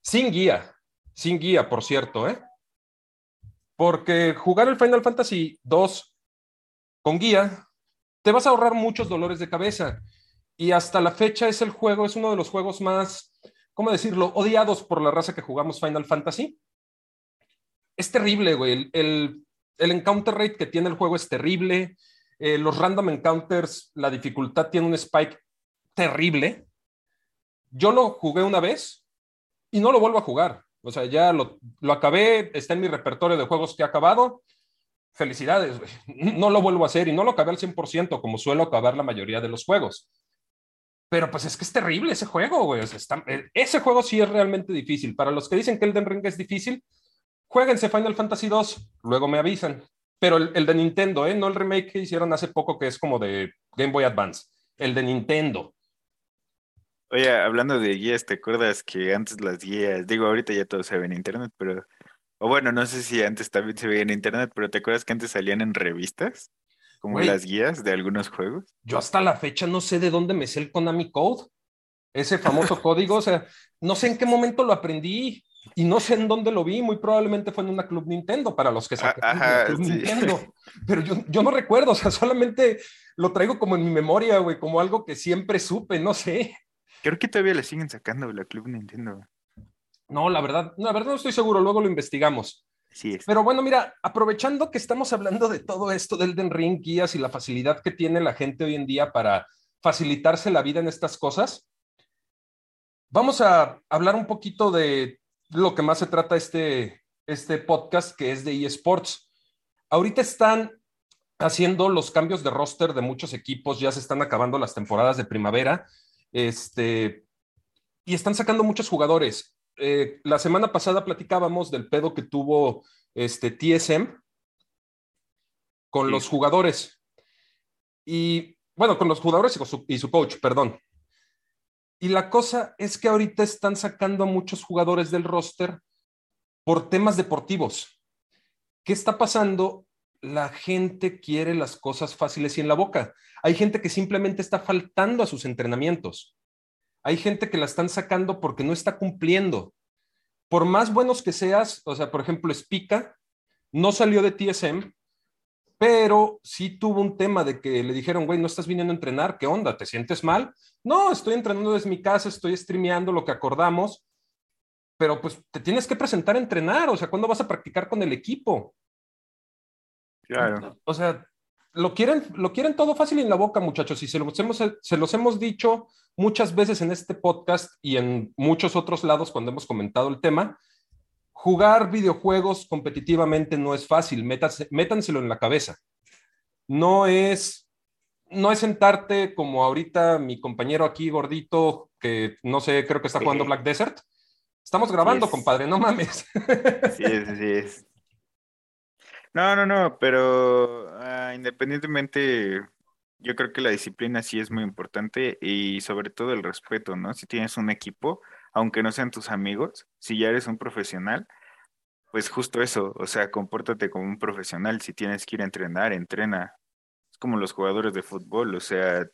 sin 0.02 0.32
guía. 0.32 0.74
Sin 1.14 1.38
guía, 1.38 1.68
por 1.70 1.84
cierto, 1.84 2.28
¿eh? 2.28 2.42
Porque 3.76 4.34
jugar 4.34 4.66
el 4.66 4.76
Final 4.76 5.00
Fantasy 5.04 5.60
II 5.62 5.86
con 7.02 7.20
guía, 7.20 7.68
te 8.22 8.32
vas 8.32 8.48
a 8.48 8.50
ahorrar 8.50 8.74
muchos 8.74 9.08
dolores 9.08 9.38
de 9.38 9.48
cabeza. 9.48 10.00
Y 10.56 10.72
hasta 10.72 11.00
la 11.00 11.12
fecha 11.12 11.46
es 11.46 11.62
el 11.62 11.70
juego, 11.70 12.04
es 12.04 12.16
uno 12.16 12.32
de 12.32 12.36
los 12.36 12.50
juegos 12.50 12.80
más, 12.80 13.32
¿cómo 13.74 13.92
decirlo?, 13.92 14.32
odiados 14.34 14.82
por 14.82 15.00
la 15.00 15.12
raza 15.12 15.36
que 15.36 15.42
jugamos 15.42 15.78
Final 15.78 16.04
Fantasy. 16.04 16.58
Es 17.96 18.10
terrible, 18.10 18.54
güey. 18.54 18.90
El, 18.92 19.46
encounter 19.78 20.34
rate 20.34 20.56
que 20.56 20.66
tiene 20.66 20.88
el 20.88 20.96
juego 20.96 21.16
es 21.16 21.28
terrible. 21.28 21.96
Eh, 22.38 22.58
los 22.58 22.78
random 22.78 23.10
encounters, 23.10 23.92
la 23.94 24.10
dificultad 24.10 24.70
tiene 24.70 24.86
un 24.86 24.94
spike 24.94 25.38
terrible. 25.94 26.66
Yo 27.70 27.92
lo 27.92 28.10
jugué 28.10 28.42
una 28.42 28.60
vez 28.60 29.04
y 29.70 29.80
no 29.80 29.92
lo 29.92 30.00
vuelvo 30.00 30.18
a 30.18 30.22
jugar. 30.22 30.62
O 30.82 30.90
sea, 30.90 31.04
ya 31.04 31.32
lo, 31.32 31.58
lo 31.80 31.92
acabé, 31.92 32.50
está 32.56 32.74
en 32.74 32.80
mi 32.80 32.88
repertorio 32.88 33.36
de 33.36 33.46
juegos 33.46 33.74
que 33.74 33.82
he 33.82 33.86
acabado 33.86 34.42
felicidades, 35.14 35.80
no 36.06 36.50
lo 36.50 36.60
vuelvo 36.60 36.84
a 36.84 36.86
hacer 36.86 37.08
y 37.08 37.12
no 37.12 37.24
lo 37.24 37.30
acabé 37.30 37.50
al 37.50 37.58
100% 37.58 38.20
como 38.20 38.36
suelo 38.36 38.64
acabar 38.64 38.96
la 38.96 39.02
mayoría 39.02 39.40
de 39.40 39.48
los 39.48 39.64
juegos. 39.64 40.10
Pero 41.08 41.30
pues 41.30 41.44
es 41.44 41.56
que 41.56 41.64
es 41.64 41.72
terrible 41.72 42.12
ese 42.12 42.26
juego, 42.26 42.64
güey. 42.64 42.82
Eh, 42.82 43.44
ese 43.54 43.80
juego 43.80 44.02
sí 44.02 44.20
es 44.20 44.28
realmente 44.28 44.72
difícil. 44.72 45.14
Para 45.14 45.30
los 45.30 45.48
que 45.48 45.56
dicen 45.56 45.78
que 45.78 45.84
Elden 45.84 46.06
Ring 46.06 46.26
es 46.26 46.36
difícil, 46.36 46.82
jueguense 47.54 47.88
Final 47.88 48.16
Fantasy 48.16 48.48
2, 48.48 48.90
luego 49.04 49.28
me 49.28 49.38
avisan. 49.38 49.80
Pero 50.18 50.38
el, 50.38 50.66
de 50.66 50.74
Nintendo, 50.74 51.24
¿eh? 51.24 51.36
No 51.36 51.46
el 51.46 51.54
remake 51.54 51.92
que 51.92 51.98
hicieron 52.00 52.32
hace 52.32 52.48
poco 52.48 52.80
que 52.80 52.88
es 52.88 52.98
como 52.98 53.20
de 53.20 53.52
Game 53.76 53.92
Boy 53.92 54.02
Advance. 54.02 54.48
El 54.76 54.92
de 54.92 55.04
Nintendo. 55.04 55.72
Oye, 57.10 57.30
hablando 57.30 57.78
de 57.78 57.90
guías, 57.90 58.26
¿te 58.26 58.34
acuerdas 58.34 58.82
que 58.82 59.14
antes 59.14 59.40
las 59.40 59.58
guías, 59.58 60.04
digo, 60.04 60.26
ahorita 60.26 60.52
ya 60.52 60.64
todo 60.64 60.82
se 60.82 60.98
ve 60.98 61.06
en 61.06 61.12
internet, 61.12 61.52
pero 61.56 61.84
o 62.38 62.48
bueno, 62.48 62.72
no 62.72 62.84
sé 62.86 63.04
si 63.04 63.22
antes 63.22 63.50
también 63.50 63.76
se 63.76 63.86
veía 63.86 64.02
en 64.02 64.10
internet, 64.10 64.50
pero 64.52 64.68
¿te 64.68 64.78
acuerdas 64.78 65.04
que 65.04 65.12
antes 65.12 65.30
salían 65.30 65.60
en 65.60 65.74
revistas? 65.74 66.50
Como 66.98 67.20
las 67.20 67.44
guías 67.44 67.84
de 67.84 67.92
algunos 67.92 68.30
juegos. 68.30 68.64
Yo 68.82 68.98
hasta 68.98 69.20
la 69.20 69.36
fecha 69.36 69.68
no 69.68 69.80
sé 69.80 70.00
de 70.00 70.10
dónde 70.10 70.34
me 70.34 70.48
sé 70.48 70.58
el 70.58 70.72
Konami 70.72 71.12
Code. 71.12 71.44
Ese 72.12 72.38
famoso 72.38 72.80
código, 72.82 73.16
o 73.16 73.22
sea, 73.22 73.46
no 73.80 73.94
sé 73.94 74.08
en 74.08 74.18
qué 74.18 74.26
momento 74.26 74.64
lo 74.64 74.72
aprendí 74.72 75.44
y 75.74 75.84
no 75.84 75.98
sé 75.98 76.14
en 76.14 76.28
dónde 76.28 76.52
lo 76.52 76.62
vi, 76.62 76.82
muy 76.82 76.98
probablemente 76.98 77.50
fue 77.50 77.64
en 77.64 77.70
una 77.70 77.86
Club 77.86 78.06
Nintendo 78.06 78.54
para 78.54 78.70
los 78.70 78.88
que 78.88 78.94
ah, 78.94 78.98
sacan 78.98 79.66
Club 79.66 79.80
Nintendo. 79.80 80.40
Pero 80.86 81.00
yo, 81.00 81.16
yo, 81.28 81.42
no 81.42 81.50
recuerdo, 81.50 81.92
o 81.92 81.94
sea, 81.94 82.10
solamente 82.10 82.80
lo 83.16 83.32
traigo 83.32 83.58
como 83.58 83.74
en 83.76 83.84
mi 83.84 83.90
memoria, 83.90 84.38
güey, 84.38 84.58
como 84.58 84.80
algo 84.80 85.04
que 85.04 85.16
siempre 85.16 85.58
supe, 85.58 85.98
no 85.98 86.14
sé. 86.14 86.56
Creo 87.02 87.18
que 87.18 87.28
todavía 87.28 87.54
le 87.54 87.64
siguen 87.64 87.90
sacando 87.90 88.32
la 88.32 88.44
Club 88.44 88.68
Nintendo. 88.68 89.20
No, 90.08 90.30
la 90.30 90.40
verdad, 90.40 90.72
la 90.76 90.92
verdad 90.92 91.10
no 91.10 91.16
estoy 91.16 91.32
seguro, 91.32 91.60
luego 91.60 91.80
lo 91.80 91.88
investigamos. 91.88 92.66
Sí 92.90 93.18
Pero 93.26 93.42
bueno, 93.42 93.60
mira, 93.60 93.94
aprovechando 94.02 94.70
que 94.70 94.78
estamos 94.78 95.12
hablando 95.12 95.48
de 95.48 95.58
todo 95.58 95.90
esto 95.90 96.16
del 96.16 96.36
Den 96.36 96.52
Ring, 96.52 96.80
guías 96.80 97.16
y 97.16 97.18
la 97.18 97.28
facilidad 97.28 97.82
que 97.82 97.90
tiene 97.90 98.20
la 98.20 98.34
gente 98.34 98.62
hoy 98.62 98.76
en 98.76 98.86
día 98.86 99.10
para 99.10 99.48
facilitarse 99.82 100.52
la 100.52 100.62
vida 100.62 100.78
en 100.78 100.86
estas 100.86 101.18
cosas, 101.18 101.68
vamos 103.10 103.40
a 103.40 103.80
hablar 103.88 104.14
un 104.14 104.26
poquito 104.26 104.70
de 104.70 105.18
lo 105.50 105.74
que 105.74 105.82
más 105.82 105.98
se 105.98 106.06
trata 106.06 106.36
este, 106.36 107.02
este 107.26 107.58
podcast, 107.58 108.16
que 108.16 108.32
es 108.32 108.44
de 108.44 108.64
eSports. 108.64 109.30
Ahorita 109.90 110.20
están 110.20 110.72
haciendo 111.38 111.88
los 111.88 112.10
cambios 112.10 112.42
de 112.42 112.50
roster 112.50 112.94
de 112.94 113.00
muchos 113.00 113.32
equipos, 113.32 113.80
ya 113.80 113.92
se 113.92 114.00
están 114.00 114.22
acabando 114.22 114.58
las 114.58 114.74
temporadas 114.74 115.16
de 115.16 115.24
primavera, 115.24 115.86
este, 116.32 117.26
y 118.04 118.14
están 118.14 118.34
sacando 118.34 118.64
muchos 118.64 118.88
jugadores. 118.88 119.56
Eh, 119.76 120.20
la 120.24 120.38
semana 120.38 120.72
pasada 120.72 121.04
platicábamos 121.04 121.70
del 121.70 121.88
pedo 121.88 122.14
que 122.14 122.22
tuvo 122.22 122.84
este 123.14 123.50
TSM 123.50 124.20
con 125.90 126.10
los 126.10 126.28
jugadores. 126.28 127.00
Y 128.04 128.56
bueno, 128.76 128.98
con 128.98 129.08
los 129.08 129.20
jugadores 129.20 129.56
y, 129.56 129.64
su, 129.64 129.84
y 129.88 129.98
su 129.98 130.10
coach, 130.10 130.36
perdón. 130.40 130.78
Y 132.00 132.08
la 132.08 132.30
cosa 132.30 132.74
es 132.78 132.98
que 132.98 133.08
ahorita 133.08 133.42
están 133.42 133.76
sacando 133.76 134.24
a 134.24 134.26
muchos 134.26 134.62
jugadores 134.62 135.10
del 135.10 135.24
roster 135.24 135.80
por 136.64 136.88
temas 136.90 137.16
deportivos. 137.16 138.00
¿Qué 138.84 138.92
está 138.92 139.16
pasando? 139.18 139.86
La 140.20 140.48
gente 140.48 141.20
quiere 141.20 141.54
las 141.54 141.76
cosas 141.76 142.14
fáciles 142.14 142.58
y 142.58 142.60
en 142.60 142.68
la 142.68 142.74
boca. 142.74 143.14
Hay 143.42 143.54
gente 143.54 143.80
que 143.80 143.88
simplemente 143.88 144.42
está 144.42 144.58
faltando 144.58 145.22
a 145.22 145.26
sus 145.26 145.44
entrenamientos. 145.44 146.36
Hay 147.02 147.18
gente 147.18 147.50
que 147.50 147.58
la 147.58 147.66
están 147.66 147.88
sacando 147.88 148.40
porque 148.40 148.64
no 148.64 148.72
está 148.72 148.98
cumpliendo. 148.98 149.74
Por 150.48 150.64
más 150.64 150.92
buenos 150.92 151.22
que 151.22 151.32
seas, 151.32 151.82
o 151.84 151.94
sea, 151.94 152.10
por 152.10 152.22
ejemplo, 152.22 152.52
Spica 152.52 153.16
no 153.72 153.92
salió 153.92 154.22
de 154.22 154.30
TSM, 154.30 154.92
pero 155.84 156.40
sí 156.42 156.78
tuvo 156.78 157.02
un 157.02 157.14
tema 157.14 157.44
de 157.44 157.60
que 157.60 157.84
le 157.84 157.92
dijeron, 157.92 158.24
güey, 158.24 158.38
no 158.38 158.46
estás 158.46 158.66
viniendo 158.66 158.90
a 158.90 158.94
entrenar, 158.94 159.36
¿qué 159.36 159.46
onda? 159.46 159.76
¿Te 159.76 159.84
sientes 159.84 160.24
mal? 160.24 160.54
No, 160.82 161.12
estoy 161.12 161.34
entrenando 161.34 161.74
desde 161.74 161.90
mi 161.90 162.00
casa, 162.00 162.30
estoy 162.30 162.56
streameando 162.56 163.12
lo 163.12 163.22
que 163.22 163.32
acordamos, 163.32 164.02
pero 164.96 165.20
pues 165.20 165.38
te 165.50 165.60
tienes 165.60 165.86
que 165.86 165.94
presentar 165.94 166.36
a 166.36 166.38
entrenar, 166.38 166.88
o 166.88 166.96
sea, 166.96 167.10
¿cuándo 167.10 167.28
vas 167.28 167.42
a 167.42 167.46
practicar 167.46 167.86
con 167.86 168.02
el 168.02 168.14
equipo? 168.14 168.74
Claro. 170.22 170.78
O 170.84 170.94
sea, 170.94 171.22
lo 171.74 171.92
quieren, 171.92 172.24
lo 172.34 172.54
quieren 172.54 172.76
todo 172.76 172.96
fácil 172.96 173.18
en 173.18 173.28
la 173.28 173.36
boca, 173.36 173.60
muchachos, 173.60 174.02
y 174.02 174.08
se 174.08 174.18
los, 174.18 174.38
hemos, 174.38 174.62
se 174.80 174.96
los 174.96 175.12
hemos 175.12 175.38
dicho 175.38 175.88
muchas 176.16 176.54
veces 176.54 176.80
en 176.80 176.92
este 176.92 177.14
podcast 177.14 177.74
y 177.82 177.98
en 177.98 178.32
muchos 178.38 178.74
otros 178.74 179.04
lados 179.04 179.30
cuando 179.30 179.50
hemos 179.50 179.66
comentado 179.66 180.08
el 180.08 180.22
tema. 180.22 180.58
Jugar 181.44 181.90
videojuegos 181.90 182.66
competitivamente 182.66 183.58
no 183.58 183.74
es 183.74 183.86
fácil, 183.86 184.24
métanselo 184.24 185.18
en 185.18 185.28
la 185.28 185.38
cabeza. 185.38 185.76
No 186.66 187.06
es, 187.06 187.68
no 188.30 188.50
es 188.50 188.60
sentarte 188.60 189.34
como 189.34 189.62
ahorita 189.62 190.18
mi 190.18 190.40
compañero 190.40 190.86
aquí 190.86 191.10
gordito, 191.10 191.90
que 192.00 192.38
no 192.42 192.62
sé, 192.62 192.86
creo 192.86 193.02
que 193.02 193.08
está 193.08 193.18
jugando 193.18 193.44
Black 193.44 193.62
Desert. 193.62 194.00
Estamos 194.64 194.90
grabando, 194.90 195.28
compadre, 195.28 195.66
no 195.66 195.78
mames. 195.78 196.24
Sí 196.96 197.04
es, 197.04 197.38
sí 197.38 197.50
es. 197.50 197.86
No, 199.34 199.54
no, 199.54 199.66
no, 199.66 199.98
pero 199.98 200.88
ah, 200.98 201.34
independientemente, 201.34 202.62
yo 203.18 203.36
creo 203.36 203.52
que 203.52 203.60
la 203.60 203.68
disciplina 203.68 204.22
sí 204.22 204.40
es 204.40 204.50
muy 204.50 204.62
importante 204.62 205.36
y 205.42 205.82
sobre 205.82 206.08
todo 206.08 206.32
el 206.32 206.42
respeto, 206.42 206.96
¿no? 206.96 207.12
Si 207.12 207.26
tienes 207.26 207.58
un 207.58 207.68
equipo, 207.68 208.22
aunque 208.54 208.82
no 208.82 208.92
sean 208.92 209.10
tus 209.10 209.30
amigos, 209.30 209.86
si 209.98 210.18
ya 210.18 210.28
eres 210.28 210.46
un 210.46 210.56
profesional, 210.56 211.26
pues 212.12 212.30
justo 212.30 212.62
eso, 212.62 212.92
o 212.96 213.06
sea, 213.08 213.32
compórtate 213.32 213.90
como 213.90 214.04
un 214.04 214.18
profesional. 214.18 214.80
Si 214.80 214.94
tienes 214.94 215.26
que 215.26 215.34
ir 215.34 215.42
a 215.42 215.44
entrenar, 215.44 215.92
entrena. 215.92 216.54
Es 217.10 217.18
como 217.18 217.36
los 217.36 217.52
jugadores 217.52 217.92
de 217.92 218.02
fútbol, 218.02 218.54
o 218.54 218.60
sea, 218.60 219.04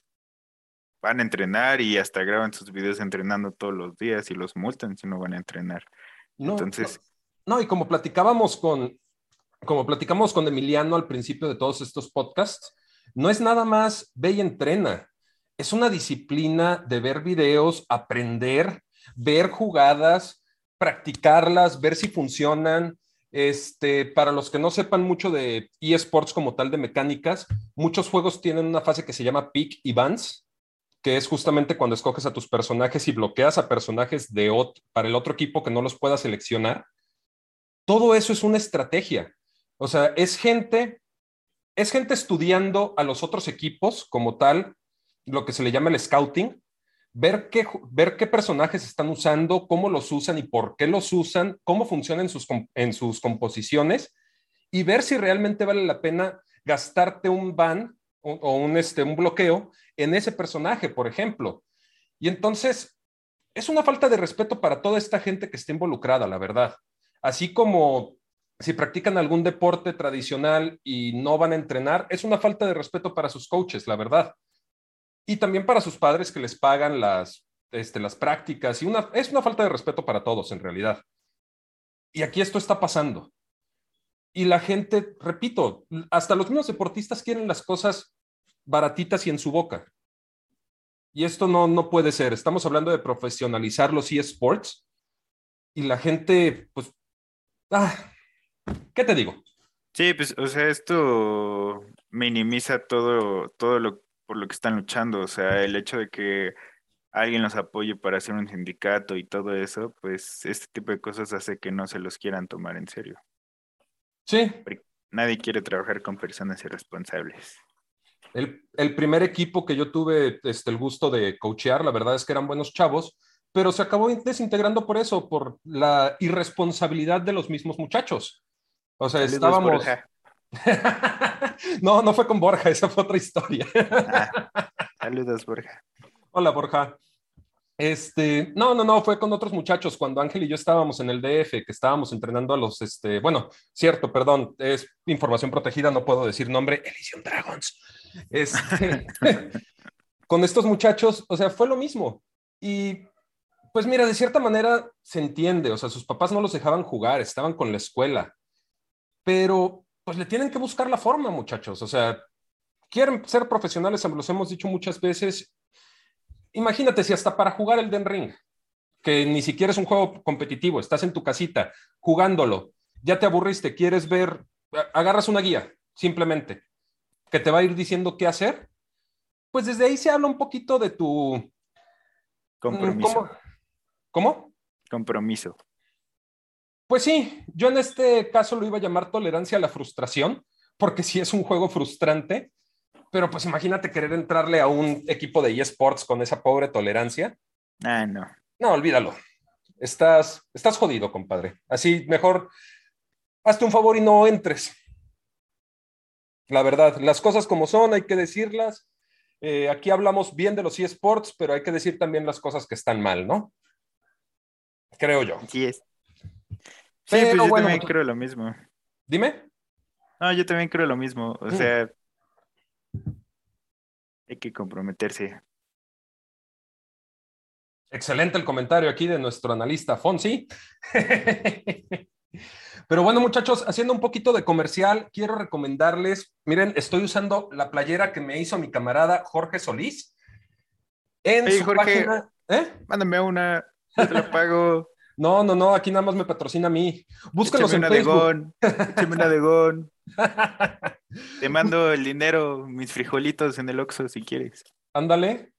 van 1.00 1.18
a 1.18 1.22
entrenar 1.22 1.80
y 1.80 1.96
hasta 1.96 2.22
graban 2.22 2.52
sus 2.52 2.70
videos 2.70 3.00
entrenando 3.00 3.52
todos 3.52 3.72
los 3.72 3.96
días 3.96 4.30
y 4.30 4.34
los 4.34 4.54
multan 4.54 4.98
si 4.98 5.06
no 5.06 5.18
van 5.18 5.32
a 5.32 5.38
entrenar. 5.38 5.82
Entonces. 6.36 7.00
No, 7.46 7.58
y 7.62 7.66
como 7.66 7.88
platicábamos 7.88 8.58
con, 8.58 8.98
como 9.64 9.86
platicamos 9.86 10.34
con 10.34 10.46
Emiliano 10.46 10.94
al 10.94 11.06
principio 11.06 11.48
de 11.48 11.56
todos 11.56 11.80
estos 11.80 12.10
podcasts, 12.10 12.74
no 13.14 13.30
es 13.30 13.40
nada 13.40 13.64
más 13.64 14.12
ve 14.14 14.32
y 14.32 14.40
entrena. 14.42 15.08
Es 15.56 15.72
una 15.72 15.88
disciplina 15.88 16.84
de 16.86 17.00
ver 17.00 17.22
videos, 17.22 17.86
aprender, 17.88 18.82
ver 19.14 19.50
jugadas, 19.50 20.42
practicarlas, 20.78 21.80
ver 21.80 21.96
si 21.96 22.08
funcionan. 22.08 22.98
Este, 23.32 24.06
para 24.06 24.32
los 24.32 24.50
que 24.50 24.58
no 24.58 24.72
sepan 24.72 25.02
mucho 25.02 25.30
de 25.30 25.70
eSports 25.80 26.32
como 26.32 26.56
tal 26.56 26.70
de 26.70 26.78
mecánicas, 26.78 27.46
muchos 27.76 28.08
juegos 28.08 28.40
tienen 28.40 28.66
una 28.66 28.80
fase 28.80 29.04
que 29.04 29.12
se 29.12 29.22
llama 29.22 29.52
Peak 29.52 29.78
y 29.84 29.92
Vans, 29.92 30.48
que 31.02 31.16
es 31.16 31.28
justamente 31.28 31.76
cuando 31.76 31.94
escoges 31.94 32.26
a 32.26 32.32
tus 32.32 32.48
personajes 32.48 33.06
y 33.06 33.12
bloqueas 33.12 33.56
a 33.56 33.68
personajes 33.68 34.32
de 34.32 34.50
para 34.92 35.08
el 35.08 35.14
otro 35.14 35.32
equipo 35.34 35.62
que 35.62 35.70
no 35.70 35.80
los 35.80 35.98
pueda 35.98 36.16
seleccionar. 36.16 36.84
Todo 37.84 38.14
eso 38.14 38.32
es 38.32 38.42
una 38.42 38.56
estrategia. 38.56 39.34
O 39.76 39.88
sea, 39.88 40.12
es 40.16 40.36
gente, 40.36 41.00
es 41.76 41.90
gente 41.90 42.14
estudiando 42.14 42.94
a 42.96 43.04
los 43.04 43.22
otros 43.22 43.48
equipos 43.48 44.06
como 44.10 44.36
tal, 44.36 44.74
lo 45.24 45.44
que 45.44 45.52
se 45.52 45.62
le 45.62 45.72
llama 45.72 45.90
el 45.90 45.98
scouting, 45.98 46.60
ver 47.12 47.50
qué, 47.50 47.66
ver 47.90 48.16
qué 48.16 48.26
personajes 48.26 48.84
están 48.84 49.08
usando, 49.08 49.66
cómo 49.66 49.88
los 49.88 50.10
usan 50.12 50.38
y 50.38 50.44
por 50.44 50.76
qué 50.76 50.86
los 50.86 51.12
usan, 51.12 51.58
cómo 51.64 51.84
funcionan 51.84 52.28
sus, 52.28 52.46
en 52.74 52.92
sus 52.92 53.20
composiciones 53.20 54.14
y 54.70 54.82
ver 54.84 55.02
si 55.02 55.16
realmente 55.16 55.64
vale 55.64 55.84
la 55.84 56.00
pena 56.00 56.40
gastarte 56.64 57.28
un 57.28 57.56
ban 57.56 57.96
o, 58.22 58.56
un, 58.56 58.76
este, 58.76 59.02
un 59.02 59.16
bloqueo 59.16 59.72
en 59.96 60.14
ese 60.14 60.32
personaje, 60.32 60.88
por 60.88 61.06
ejemplo. 61.06 61.64
Y 62.18 62.28
entonces, 62.28 62.98
es 63.54 63.68
una 63.68 63.82
falta 63.82 64.08
de 64.08 64.16
respeto 64.16 64.60
para 64.60 64.82
toda 64.82 64.98
esta 64.98 65.18
gente 65.18 65.50
que 65.50 65.56
está 65.56 65.72
involucrada, 65.72 66.26
la 66.26 66.38
verdad. 66.38 66.76
Así 67.22 67.52
como 67.52 68.16
si 68.60 68.74
practican 68.74 69.16
algún 69.16 69.42
deporte 69.42 69.94
tradicional 69.94 70.78
y 70.84 71.14
no 71.14 71.38
van 71.38 71.52
a 71.52 71.56
entrenar, 71.56 72.06
es 72.10 72.24
una 72.24 72.38
falta 72.38 72.66
de 72.66 72.74
respeto 72.74 73.14
para 73.14 73.30
sus 73.30 73.48
coaches, 73.48 73.86
la 73.86 73.96
verdad 73.96 74.34
y 75.26 75.36
también 75.36 75.66
para 75.66 75.80
sus 75.80 75.96
padres 75.96 76.32
que 76.32 76.40
les 76.40 76.58
pagan 76.58 77.00
las, 77.00 77.46
este, 77.72 78.00
las 78.00 78.16
prácticas 78.16 78.82
y 78.82 78.86
una, 78.86 79.10
es 79.14 79.30
una 79.30 79.42
falta 79.42 79.62
de 79.62 79.68
respeto 79.68 80.04
para 80.04 80.24
todos 80.24 80.52
en 80.52 80.60
realidad. 80.60 81.02
Y 82.12 82.22
aquí 82.22 82.40
esto 82.40 82.58
está 82.58 82.80
pasando. 82.80 83.32
Y 84.32 84.44
la 84.44 84.60
gente, 84.60 85.16
repito, 85.20 85.84
hasta 86.10 86.34
los 86.34 86.48
mismos 86.48 86.66
deportistas 86.66 87.22
quieren 87.22 87.48
las 87.48 87.62
cosas 87.62 88.14
baratitas 88.64 89.26
y 89.26 89.30
en 89.30 89.38
su 89.38 89.50
boca. 89.50 89.86
Y 91.12 91.24
esto 91.24 91.48
no, 91.48 91.66
no 91.66 91.90
puede 91.90 92.12
ser. 92.12 92.32
Estamos 92.32 92.64
hablando 92.66 92.90
de 92.90 92.98
profesionalizar 92.98 93.92
los 93.92 94.10
eSports 94.12 94.86
y 95.74 95.82
la 95.82 95.98
gente, 95.98 96.68
pues, 96.72 96.92
ah, 97.70 98.12
¿qué 98.94 99.04
te 99.04 99.14
digo? 99.14 99.42
Sí, 99.92 100.14
pues, 100.14 100.34
o 100.38 100.46
sea, 100.46 100.68
esto 100.68 101.84
minimiza 102.10 102.86
todo, 102.86 103.48
todo 103.50 103.78
lo 103.80 104.02
por 104.30 104.36
lo 104.36 104.46
que 104.46 104.54
están 104.54 104.76
luchando. 104.76 105.18
O 105.18 105.26
sea, 105.26 105.64
el 105.64 105.74
hecho 105.74 105.98
de 105.98 106.08
que 106.08 106.54
alguien 107.10 107.42
los 107.42 107.56
apoye 107.56 107.96
para 107.96 108.18
hacer 108.18 108.32
un 108.32 108.46
sindicato 108.46 109.16
y 109.16 109.24
todo 109.24 109.52
eso, 109.56 109.92
pues 110.00 110.46
este 110.46 110.66
tipo 110.70 110.92
de 110.92 111.00
cosas 111.00 111.32
hace 111.32 111.58
que 111.58 111.72
no 111.72 111.88
se 111.88 111.98
los 111.98 112.16
quieran 112.16 112.46
tomar 112.46 112.76
en 112.76 112.86
serio. 112.86 113.18
Sí. 114.24 114.52
nadie 115.10 115.36
quiere 115.36 115.62
trabajar 115.62 116.00
con 116.00 116.16
personas 116.16 116.64
irresponsables. 116.64 117.58
El, 118.32 118.62
el, 118.74 118.94
primer 118.94 119.24
equipo 119.24 119.66
que 119.66 119.74
yo 119.74 119.90
tuve 119.90 120.38
este, 120.44 120.70
el 120.70 120.76
gusto 120.76 121.10
de 121.10 121.36
coachear, 121.36 121.84
la 121.84 121.90
verdad 121.90 122.14
es 122.14 122.24
que 122.24 122.32
eran 122.32 122.46
buenos 122.46 122.72
chavos, 122.72 123.18
pero 123.50 123.72
se 123.72 123.82
acabó 123.82 124.14
desintegrando 124.14 124.86
por 124.86 124.96
eso, 124.96 125.28
por 125.28 125.58
la 125.64 126.16
irresponsabilidad 126.20 127.20
de 127.20 127.32
los 127.32 127.50
mismos 127.50 127.80
muchachos. 127.80 128.44
O 128.96 129.08
sea, 129.08 129.24
estábamos... 129.24 129.84
no, 131.82 132.02
no 132.02 132.12
fue 132.12 132.26
con 132.26 132.40
Borja, 132.40 132.70
esa 132.70 132.88
fue 132.88 133.04
otra 133.04 133.16
historia. 133.16 133.66
Ah, 133.74 134.70
saludos, 135.00 135.44
Borja. 135.46 135.82
Hola, 136.32 136.50
Borja. 136.50 136.96
Este, 137.78 138.52
no, 138.54 138.74
no, 138.74 138.84
no, 138.84 139.02
fue 139.02 139.18
con 139.18 139.32
otros 139.32 139.54
muchachos 139.54 139.96
cuando 139.96 140.20
Ángel 140.20 140.42
y 140.42 140.48
yo 140.48 140.54
estábamos 140.54 141.00
en 141.00 141.08
el 141.08 141.22
DF, 141.22 141.50
que 141.50 141.64
estábamos 141.68 142.12
entrenando 142.12 142.52
a 142.52 142.58
los, 142.58 142.82
este, 142.82 143.20
bueno, 143.20 143.48
cierto, 143.72 144.12
perdón, 144.12 144.54
es 144.58 144.86
información 145.06 145.50
protegida, 145.50 145.90
no 145.90 146.04
puedo 146.04 146.26
decir 146.26 146.50
nombre, 146.50 146.82
Elysium 146.84 147.22
Dragons. 147.22 147.80
Este, 148.28 149.06
con 150.26 150.44
estos 150.44 150.66
muchachos, 150.66 151.24
o 151.26 151.36
sea, 151.38 151.48
fue 151.48 151.68
lo 151.68 151.76
mismo. 151.76 152.22
Y 152.60 152.98
pues 153.72 153.86
mira, 153.86 154.04
de 154.04 154.14
cierta 154.14 154.40
manera 154.40 154.86
se 155.02 155.20
entiende, 155.20 155.70
o 155.70 155.78
sea, 155.78 155.88
sus 155.88 156.04
papás 156.04 156.32
no 156.32 156.42
los 156.42 156.52
dejaban 156.52 156.82
jugar, 156.82 157.22
estaban 157.22 157.54
con 157.54 157.70
la 157.70 157.78
escuela, 157.78 158.34
pero 159.24 159.86
pues 160.04 160.16
le 160.16 160.26
tienen 160.26 160.50
que 160.50 160.58
buscar 160.58 160.88
la 160.88 160.96
forma, 160.96 161.30
muchachos. 161.30 161.82
O 161.82 161.86
sea, 161.86 162.20
quieren 162.88 163.26
ser 163.26 163.48
profesionales, 163.48 164.04
los 164.04 164.28
hemos 164.28 164.48
dicho 164.48 164.68
muchas 164.68 165.00
veces. 165.00 165.54
Imagínate 166.52 167.04
si 167.04 167.12
hasta 167.12 167.36
para 167.36 167.52
jugar 167.52 167.78
el 167.78 167.90
Den 167.90 168.04
Ring, 168.04 168.32
que 169.02 169.24
ni 169.24 169.40
siquiera 169.40 169.70
es 169.70 169.78
un 169.78 169.84
juego 169.84 170.22
competitivo, 170.22 170.80
estás 170.80 171.02
en 171.02 171.12
tu 171.12 171.22
casita 171.22 171.72
jugándolo, 172.00 172.72
ya 173.02 173.18
te 173.18 173.26
aburriste, 173.26 173.74
quieres 173.74 174.08
ver, 174.08 174.44
agarras 174.92 175.28
una 175.28 175.40
guía, 175.40 175.72
simplemente, 175.94 176.64
que 177.30 177.40
te 177.40 177.50
va 177.50 177.58
a 177.58 177.62
ir 177.62 177.74
diciendo 177.74 178.16
qué 178.16 178.26
hacer, 178.26 178.68
pues 179.50 179.66
desde 179.66 179.86
ahí 179.86 179.96
se 179.96 180.10
habla 180.10 180.26
un 180.26 180.38
poquito 180.38 180.78
de 180.78 180.90
tu... 180.90 181.52
Compromiso. 182.58 183.30
¿Cómo? 184.10 184.52
Compromiso. 184.90 185.56
Pues 186.90 187.04
sí, 187.04 187.44
yo 187.54 187.68
en 187.68 187.78
este 187.78 188.32
caso 188.32 188.56
lo 188.56 188.66
iba 188.66 188.78
a 188.78 188.80
llamar 188.80 189.12
tolerancia 189.12 189.56
a 189.56 189.60
la 189.60 189.68
frustración, 189.68 190.44
porque 190.76 191.04
sí 191.04 191.20
es 191.20 191.32
un 191.32 191.44
juego 191.44 191.68
frustrante, 191.68 192.50
pero 193.12 193.30
pues 193.30 193.44
imagínate 193.44 193.92
querer 193.92 194.12
entrarle 194.12 194.58
a 194.58 194.66
un 194.66 195.04
equipo 195.06 195.40
de 195.40 195.52
eSports 195.60 196.04
con 196.04 196.20
esa 196.20 196.42
pobre 196.42 196.66
tolerancia. 196.66 197.38
Ah, 197.84 198.06
no. 198.06 198.26
No, 198.58 198.72
olvídalo. 198.72 199.14
Estás, 199.78 200.42
estás 200.52 200.76
jodido, 200.78 201.12
compadre. 201.12 201.60
Así, 201.68 202.06
mejor 202.08 202.50
hazte 203.44 203.64
un 203.64 203.70
favor 203.70 203.96
y 203.96 204.00
no 204.00 204.26
entres. 204.26 204.74
La 206.48 206.64
verdad, 206.64 206.96
las 207.00 207.20
cosas 207.20 207.46
como 207.46 207.68
son, 207.68 207.94
hay 207.94 208.02
que 208.02 208.16
decirlas. 208.16 208.90
Eh, 209.40 209.70
aquí 209.70 209.90
hablamos 209.90 210.34
bien 210.34 210.56
de 210.56 210.64
los 210.64 210.80
eSports, 210.80 211.36
pero 211.38 211.52
hay 211.52 211.62
que 211.62 211.70
decir 211.70 212.00
también 212.00 212.26
las 212.26 212.40
cosas 212.40 212.66
que 212.66 212.74
están 212.74 213.00
mal, 213.00 213.28
¿no? 213.28 213.52
Creo 214.98 215.22
yo. 215.22 215.38
Sí 215.46 215.66
es. 215.66 215.84
Sí, 217.10 217.16
pues 217.22 217.34
yo 217.34 217.48
también 217.50 217.80
creo 217.80 218.04
lo 218.04 218.14
mismo. 218.14 218.54
Dime. 219.04 219.50
No, 220.20 220.32
yo 220.32 220.46
también 220.46 220.68
creo 220.68 220.86
lo 220.86 220.96
mismo. 220.96 221.32
O 221.40 221.46
mm. 221.46 221.50
sea, 221.50 221.90
hay 224.28 224.36
que 224.36 224.52
comprometerse. 224.52 225.40
Excelente 227.90 228.38
el 228.38 228.44
comentario 228.44 228.88
aquí 228.88 229.08
de 229.08 229.18
nuestro 229.18 229.52
analista 229.52 229.96
Fonsi. 229.96 230.46
Pero 232.86 233.02
bueno, 233.02 233.18
muchachos, 233.18 233.64
haciendo 233.66 233.92
un 233.92 233.98
poquito 233.98 234.32
de 234.32 234.44
comercial, 234.44 235.08
quiero 235.12 235.34
recomendarles, 235.34 236.32
miren, 236.44 236.72
estoy 236.76 237.02
usando 237.02 237.48
la 237.50 237.72
playera 237.72 238.12
que 238.12 238.20
me 238.20 238.38
hizo 238.38 238.56
mi 238.56 238.70
camarada 238.70 239.24
Jorge 239.24 239.58
Solís. 239.58 240.14
En 241.24 241.50
su 241.50 241.64
página, 241.74 242.30
¿eh? 242.46 242.72
Mándame 242.86 243.18
una, 243.18 243.66
te 243.96 244.14
lo 244.14 244.30
pago. 244.30 244.89
No, 245.20 245.44
no, 245.44 245.54
no, 245.54 245.74
aquí 245.74 245.90
nada 245.90 246.00
más 246.00 246.14
me 246.14 246.24
patrocina 246.24 246.68
a 246.68 246.70
mí. 246.70 247.04
Búscalos 247.30 247.74
en 247.74 247.82
Facebook. 247.82 248.54
Échame 248.62 249.16
una 249.16 249.28
de 249.28 249.84
Te 251.40 251.48
mando 251.50 251.92
el 251.92 252.04
dinero, 252.04 252.66
mis 252.66 252.90
frijolitos 252.90 253.58
en 253.58 253.68
el 253.68 253.80
Oxxo 253.80 254.08
si 254.08 254.22
quieres. 254.22 254.64
Ándale. 254.94 255.52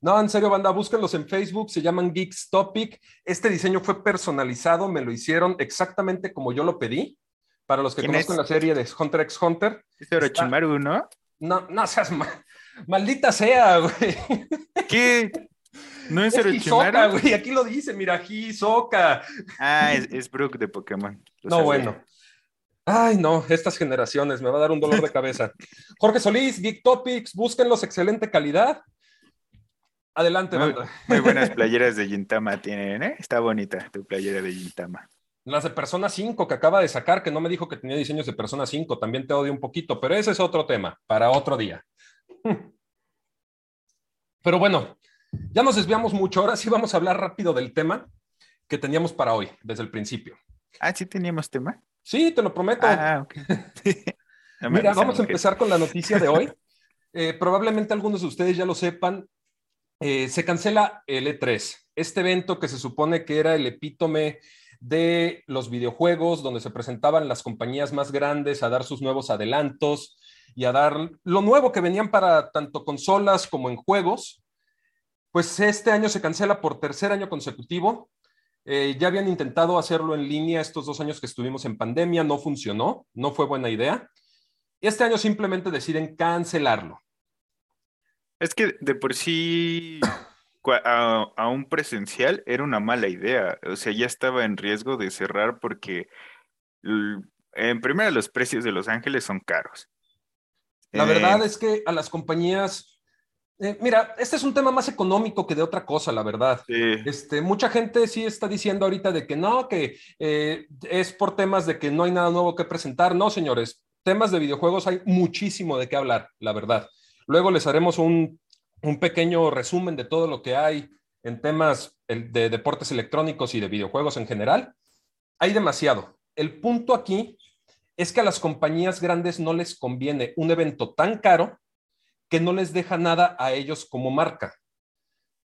No, 0.00 0.18
en 0.18 0.28
serio, 0.28 0.50
banda, 0.50 0.70
búsquenlos 0.70 1.14
en 1.14 1.28
Facebook, 1.28 1.70
se 1.70 1.80
llaman 1.80 2.12
Geeks 2.12 2.50
Topic. 2.50 3.00
Este 3.24 3.48
diseño 3.48 3.78
fue 3.78 4.02
personalizado, 4.02 4.88
me 4.88 5.00
lo 5.00 5.12
hicieron 5.12 5.54
exactamente 5.60 6.32
como 6.32 6.52
yo 6.52 6.64
lo 6.64 6.76
pedí. 6.80 7.16
Para 7.66 7.84
los 7.84 7.94
que 7.94 8.04
conocen 8.04 8.36
la 8.36 8.44
serie 8.44 8.74
de 8.74 8.84
Hunter 8.98 9.20
x 9.20 9.40
Hunter. 9.40 9.84
Es 9.96 10.10
Orochimaru, 10.10 10.80
¿no? 10.80 11.08
No, 11.38 11.68
no 11.70 11.86
seas 11.86 12.10
maldita 12.88 13.30
sea, 13.30 13.78
güey. 13.78 14.16
¿Qué? 14.88 15.30
¿No 16.10 16.24
es, 16.24 16.34
es 16.34 16.40
Orochimaru? 16.40 17.18
güey, 17.18 17.34
aquí 17.34 17.50
lo 17.50 17.64
dice, 17.64 17.94
mira, 17.94 18.22
Hisoka. 18.22 19.22
Ah, 19.58 19.92
es, 19.94 20.08
es 20.12 20.30
Brook 20.30 20.58
de 20.58 20.68
Pokémon. 20.68 21.22
no, 21.42 21.62
bueno. 21.62 21.96
Ay, 22.86 23.16
no, 23.16 23.44
estas 23.48 23.78
generaciones, 23.78 24.42
me 24.42 24.50
va 24.50 24.58
a 24.58 24.60
dar 24.60 24.70
un 24.70 24.80
dolor 24.80 25.00
de 25.00 25.10
cabeza. 25.10 25.50
Jorge 25.98 26.20
Solís, 26.20 26.60
Geek 26.60 26.82
Topics, 26.82 27.34
búsquenlos, 27.34 27.82
excelente 27.82 28.30
calidad. 28.30 28.82
Adelante, 30.14 30.58
muy, 30.58 30.74
muy 31.08 31.20
buenas 31.20 31.50
playeras 31.54 31.96
de 31.96 32.06
Gintama 32.06 32.60
tienen, 32.60 33.02
¿eh? 33.02 33.16
Está 33.18 33.40
bonita 33.40 33.88
tu 33.90 34.04
playera 34.04 34.42
de 34.42 34.52
Gintama. 34.52 35.08
Las 35.44 35.64
de 35.64 35.70
Persona 35.70 36.08
5 36.08 36.46
que 36.46 36.54
acaba 36.54 36.80
de 36.80 36.88
sacar, 36.88 37.22
que 37.22 37.30
no 37.30 37.40
me 37.40 37.48
dijo 37.48 37.68
que 37.68 37.76
tenía 37.76 37.96
diseños 37.96 38.26
de 38.26 38.32
Persona 38.34 38.66
5, 38.66 38.98
también 38.98 39.26
te 39.26 39.34
odio 39.34 39.52
un 39.52 39.60
poquito, 39.60 40.00
pero 40.00 40.14
ese 40.14 40.30
es 40.30 40.40
otro 40.40 40.66
tema, 40.66 40.98
para 41.06 41.30
otro 41.30 41.56
día. 41.56 41.84
Pero 44.42 44.58
bueno, 44.58 44.98
ya 45.52 45.62
nos 45.62 45.76
desviamos 45.76 46.12
mucho, 46.12 46.40
ahora 46.40 46.56
sí 46.56 46.68
vamos 46.68 46.94
a 46.94 46.96
hablar 46.96 47.18
rápido 47.18 47.52
del 47.52 47.72
tema 47.72 48.08
que 48.68 48.78
teníamos 48.78 49.12
para 49.12 49.34
hoy, 49.34 49.48
desde 49.62 49.82
el 49.82 49.90
principio. 49.90 50.36
Ah, 50.80 50.94
sí 50.94 51.06
teníamos 51.06 51.50
tema. 51.50 51.80
Sí, 52.02 52.32
te 52.32 52.42
lo 52.42 52.52
prometo. 52.52 52.86
Ah, 52.86 53.24
ok. 53.24 53.34
Mira, 54.70 54.94
vamos 54.94 55.18
a 55.18 55.22
empezar 55.22 55.56
con 55.56 55.68
la 55.68 55.78
noticia 55.78 56.18
de 56.18 56.28
hoy. 56.28 56.52
Eh, 57.16 57.32
probablemente 57.32 57.94
algunos 57.94 58.22
de 58.22 58.26
ustedes 58.26 58.56
ya 58.56 58.66
lo 58.66 58.74
sepan, 58.74 59.28
eh, 60.00 60.28
se 60.28 60.44
cancela 60.44 61.04
el 61.06 61.28
E3, 61.28 61.76
este 61.94 62.20
evento 62.22 62.58
que 62.58 62.66
se 62.66 62.76
supone 62.76 63.24
que 63.24 63.38
era 63.38 63.54
el 63.54 63.64
epítome 63.68 64.40
de 64.80 65.44
los 65.46 65.70
videojuegos, 65.70 66.42
donde 66.42 66.60
se 66.60 66.70
presentaban 66.70 67.28
las 67.28 67.44
compañías 67.44 67.92
más 67.92 68.10
grandes 68.10 68.64
a 68.64 68.68
dar 68.68 68.82
sus 68.82 69.00
nuevos 69.00 69.30
adelantos 69.30 70.18
y 70.54 70.64
a 70.64 70.72
dar 70.72 71.10
lo 71.22 71.40
nuevo 71.40 71.72
que 71.72 71.80
venían 71.80 72.10
para 72.10 72.50
tanto 72.50 72.84
consolas 72.84 73.46
como 73.46 73.70
en 73.70 73.76
juegos. 73.76 74.43
Pues 75.34 75.58
este 75.58 75.90
año 75.90 76.08
se 76.08 76.20
cancela 76.20 76.60
por 76.60 76.78
tercer 76.78 77.10
año 77.10 77.28
consecutivo. 77.28 78.08
Eh, 78.64 78.94
ya 79.00 79.08
habían 79.08 79.26
intentado 79.26 79.80
hacerlo 79.80 80.14
en 80.14 80.28
línea 80.28 80.60
estos 80.60 80.86
dos 80.86 81.00
años 81.00 81.18
que 81.18 81.26
estuvimos 81.26 81.64
en 81.64 81.76
pandemia, 81.76 82.22
no 82.22 82.38
funcionó, 82.38 83.08
no 83.14 83.32
fue 83.32 83.44
buena 83.46 83.68
idea. 83.68 84.08
Este 84.80 85.02
año 85.02 85.18
simplemente 85.18 85.72
deciden 85.72 86.14
cancelarlo. 86.14 87.02
Es 88.38 88.54
que 88.54 88.76
de 88.80 88.94
por 88.94 89.12
sí 89.12 89.98
a, 90.84 91.48
un 91.48 91.68
presencial 91.68 92.44
era 92.46 92.62
una 92.62 92.78
mala 92.78 93.08
idea. 93.08 93.58
O 93.66 93.74
sea, 93.74 93.92
ya 93.92 94.06
estaba 94.06 94.44
en 94.44 94.56
riesgo 94.56 94.96
de 94.96 95.10
cerrar 95.10 95.58
porque, 95.58 96.06
en 96.84 97.80
primera, 97.80 98.12
los 98.12 98.28
precios 98.28 98.62
de 98.62 98.70
Los 98.70 98.86
Ángeles 98.86 99.24
son 99.24 99.40
caros. 99.40 99.90
La 100.92 101.04
verdad 101.04 101.42
eh, 101.42 101.46
es 101.46 101.58
que 101.58 101.82
a 101.86 101.90
las 101.90 102.08
compañías, 102.08 102.93
eh, 103.58 103.78
mira, 103.80 104.14
este 104.18 104.36
es 104.36 104.42
un 104.42 104.54
tema 104.54 104.70
más 104.70 104.88
económico 104.88 105.46
que 105.46 105.54
de 105.54 105.62
otra 105.62 105.84
cosa, 105.84 106.12
la 106.12 106.22
verdad. 106.22 106.62
Este, 106.68 107.40
mucha 107.40 107.68
gente 107.68 108.06
sí 108.06 108.24
está 108.24 108.48
diciendo 108.48 108.84
ahorita 108.84 109.12
de 109.12 109.26
que 109.26 109.36
no, 109.36 109.68
que 109.68 109.98
eh, 110.18 110.66
es 110.88 111.12
por 111.12 111.36
temas 111.36 111.66
de 111.66 111.78
que 111.78 111.90
no 111.90 112.04
hay 112.04 112.10
nada 112.10 112.30
nuevo 112.30 112.54
que 112.54 112.64
presentar. 112.64 113.14
No, 113.14 113.30
señores, 113.30 113.82
temas 114.02 114.30
de 114.30 114.38
videojuegos 114.38 114.86
hay 114.86 115.00
muchísimo 115.04 115.78
de 115.78 115.88
qué 115.88 115.96
hablar, 115.96 116.28
la 116.38 116.52
verdad. 116.52 116.88
Luego 117.26 117.50
les 117.50 117.66
haremos 117.66 117.98
un 117.98 118.38
un 118.84 118.98
pequeño 118.98 119.50
resumen 119.50 119.96
de 119.96 120.04
todo 120.04 120.26
lo 120.26 120.42
que 120.42 120.56
hay 120.56 120.90
en 121.22 121.40
temas 121.40 121.96
de 122.06 122.50
deportes 122.50 122.92
electrónicos 122.92 123.54
y 123.54 123.60
de 123.60 123.68
videojuegos 123.68 124.18
en 124.18 124.26
general. 124.26 124.74
Hay 125.38 125.54
demasiado. 125.54 126.18
El 126.36 126.60
punto 126.60 126.92
aquí 126.94 127.38
es 127.96 128.12
que 128.12 128.20
a 128.20 128.24
las 128.24 128.38
compañías 128.38 129.00
grandes 129.00 129.40
no 129.40 129.54
les 129.54 129.78
conviene 129.78 130.34
un 130.36 130.50
evento 130.50 130.92
tan 130.92 131.18
caro 131.18 131.58
que 132.34 132.40
no 132.40 132.52
les 132.52 132.72
deja 132.72 132.98
nada 132.98 133.36
a 133.38 133.52
ellos 133.52 133.86
como 133.88 134.10
marca. 134.10 134.56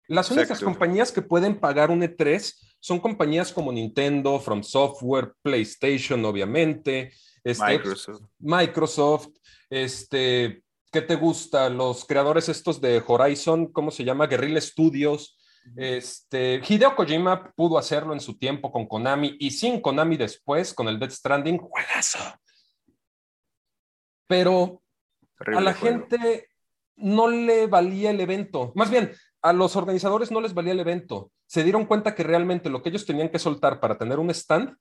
Las 0.08 0.32
únicas 0.32 0.60
compañías 0.62 1.12
que 1.12 1.22
pueden 1.22 1.60
pagar 1.60 1.92
un 1.92 2.02
E3 2.02 2.56
son 2.80 3.00
compañías 3.00 3.54
como 3.54 3.72
Nintendo, 3.72 4.40
From 4.40 4.64
Software, 4.64 5.36
PlayStation, 5.44 6.26
obviamente, 6.26 7.14
este, 7.44 7.64
Microsoft. 7.64 8.22
Microsoft, 8.40 9.28
este, 9.70 10.64
¿qué 10.92 11.04
te 11.04 11.14
gusta? 11.14 11.70
Los 11.70 12.04
creadores 12.04 12.50
estos 12.50 12.82
de 12.82 13.04
Horizon, 13.06 13.72
¿cómo 13.72 13.92
se 13.92 14.04
llama? 14.04 14.26
Guerrilla 14.26 14.60
Studios. 14.60 15.38
Este, 15.78 16.64
Hideo 16.68 16.96
Kojima 16.96 17.54
pudo 17.54 17.78
hacerlo 17.78 18.14
en 18.14 18.22
su 18.22 18.40
tiempo 18.40 18.72
con 18.72 18.88
Konami 18.88 19.38
y 19.40 19.52
sin 19.52 19.82
Konami 19.82 20.18
después, 20.18 20.74
con 20.74 20.88
el 20.88 20.98
Death 20.98 21.12
Stranding, 21.12 21.60
juegazo. 21.60 22.18
Pero 24.26 24.82
a 25.46 25.62
la 25.62 25.76
gente 25.76 26.48
no 26.96 27.30
le 27.30 27.68
valía 27.68 28.12
el 28.12 28.20
evento. 28.20 28.72
Más 28.76 28.90
bien, 28.90 29.12
a 29.42 29.54
los 29.54 29.76
organizadores 29.76 30.32
no 30.32 30.42
les 30.42 30.54
valía 30.54 30.74
el 30.74 30.80
evento. 30.80 31.32
Se 31.48 31.64
dieron 31.64 31.86
cuenta 31.86 32.16
que 32.16 32.24
realmente 32.24 32.70
lo 32.70 32.82
que 32.82 32.90
ellos 32.90 33.06
tenían 33.06 33.30
que 33.30 33.40
soltar 33.40 33.80
para 33.80 33.98
tener 33.98 34.20
un 34.20 34.30
stand 34.30 34.76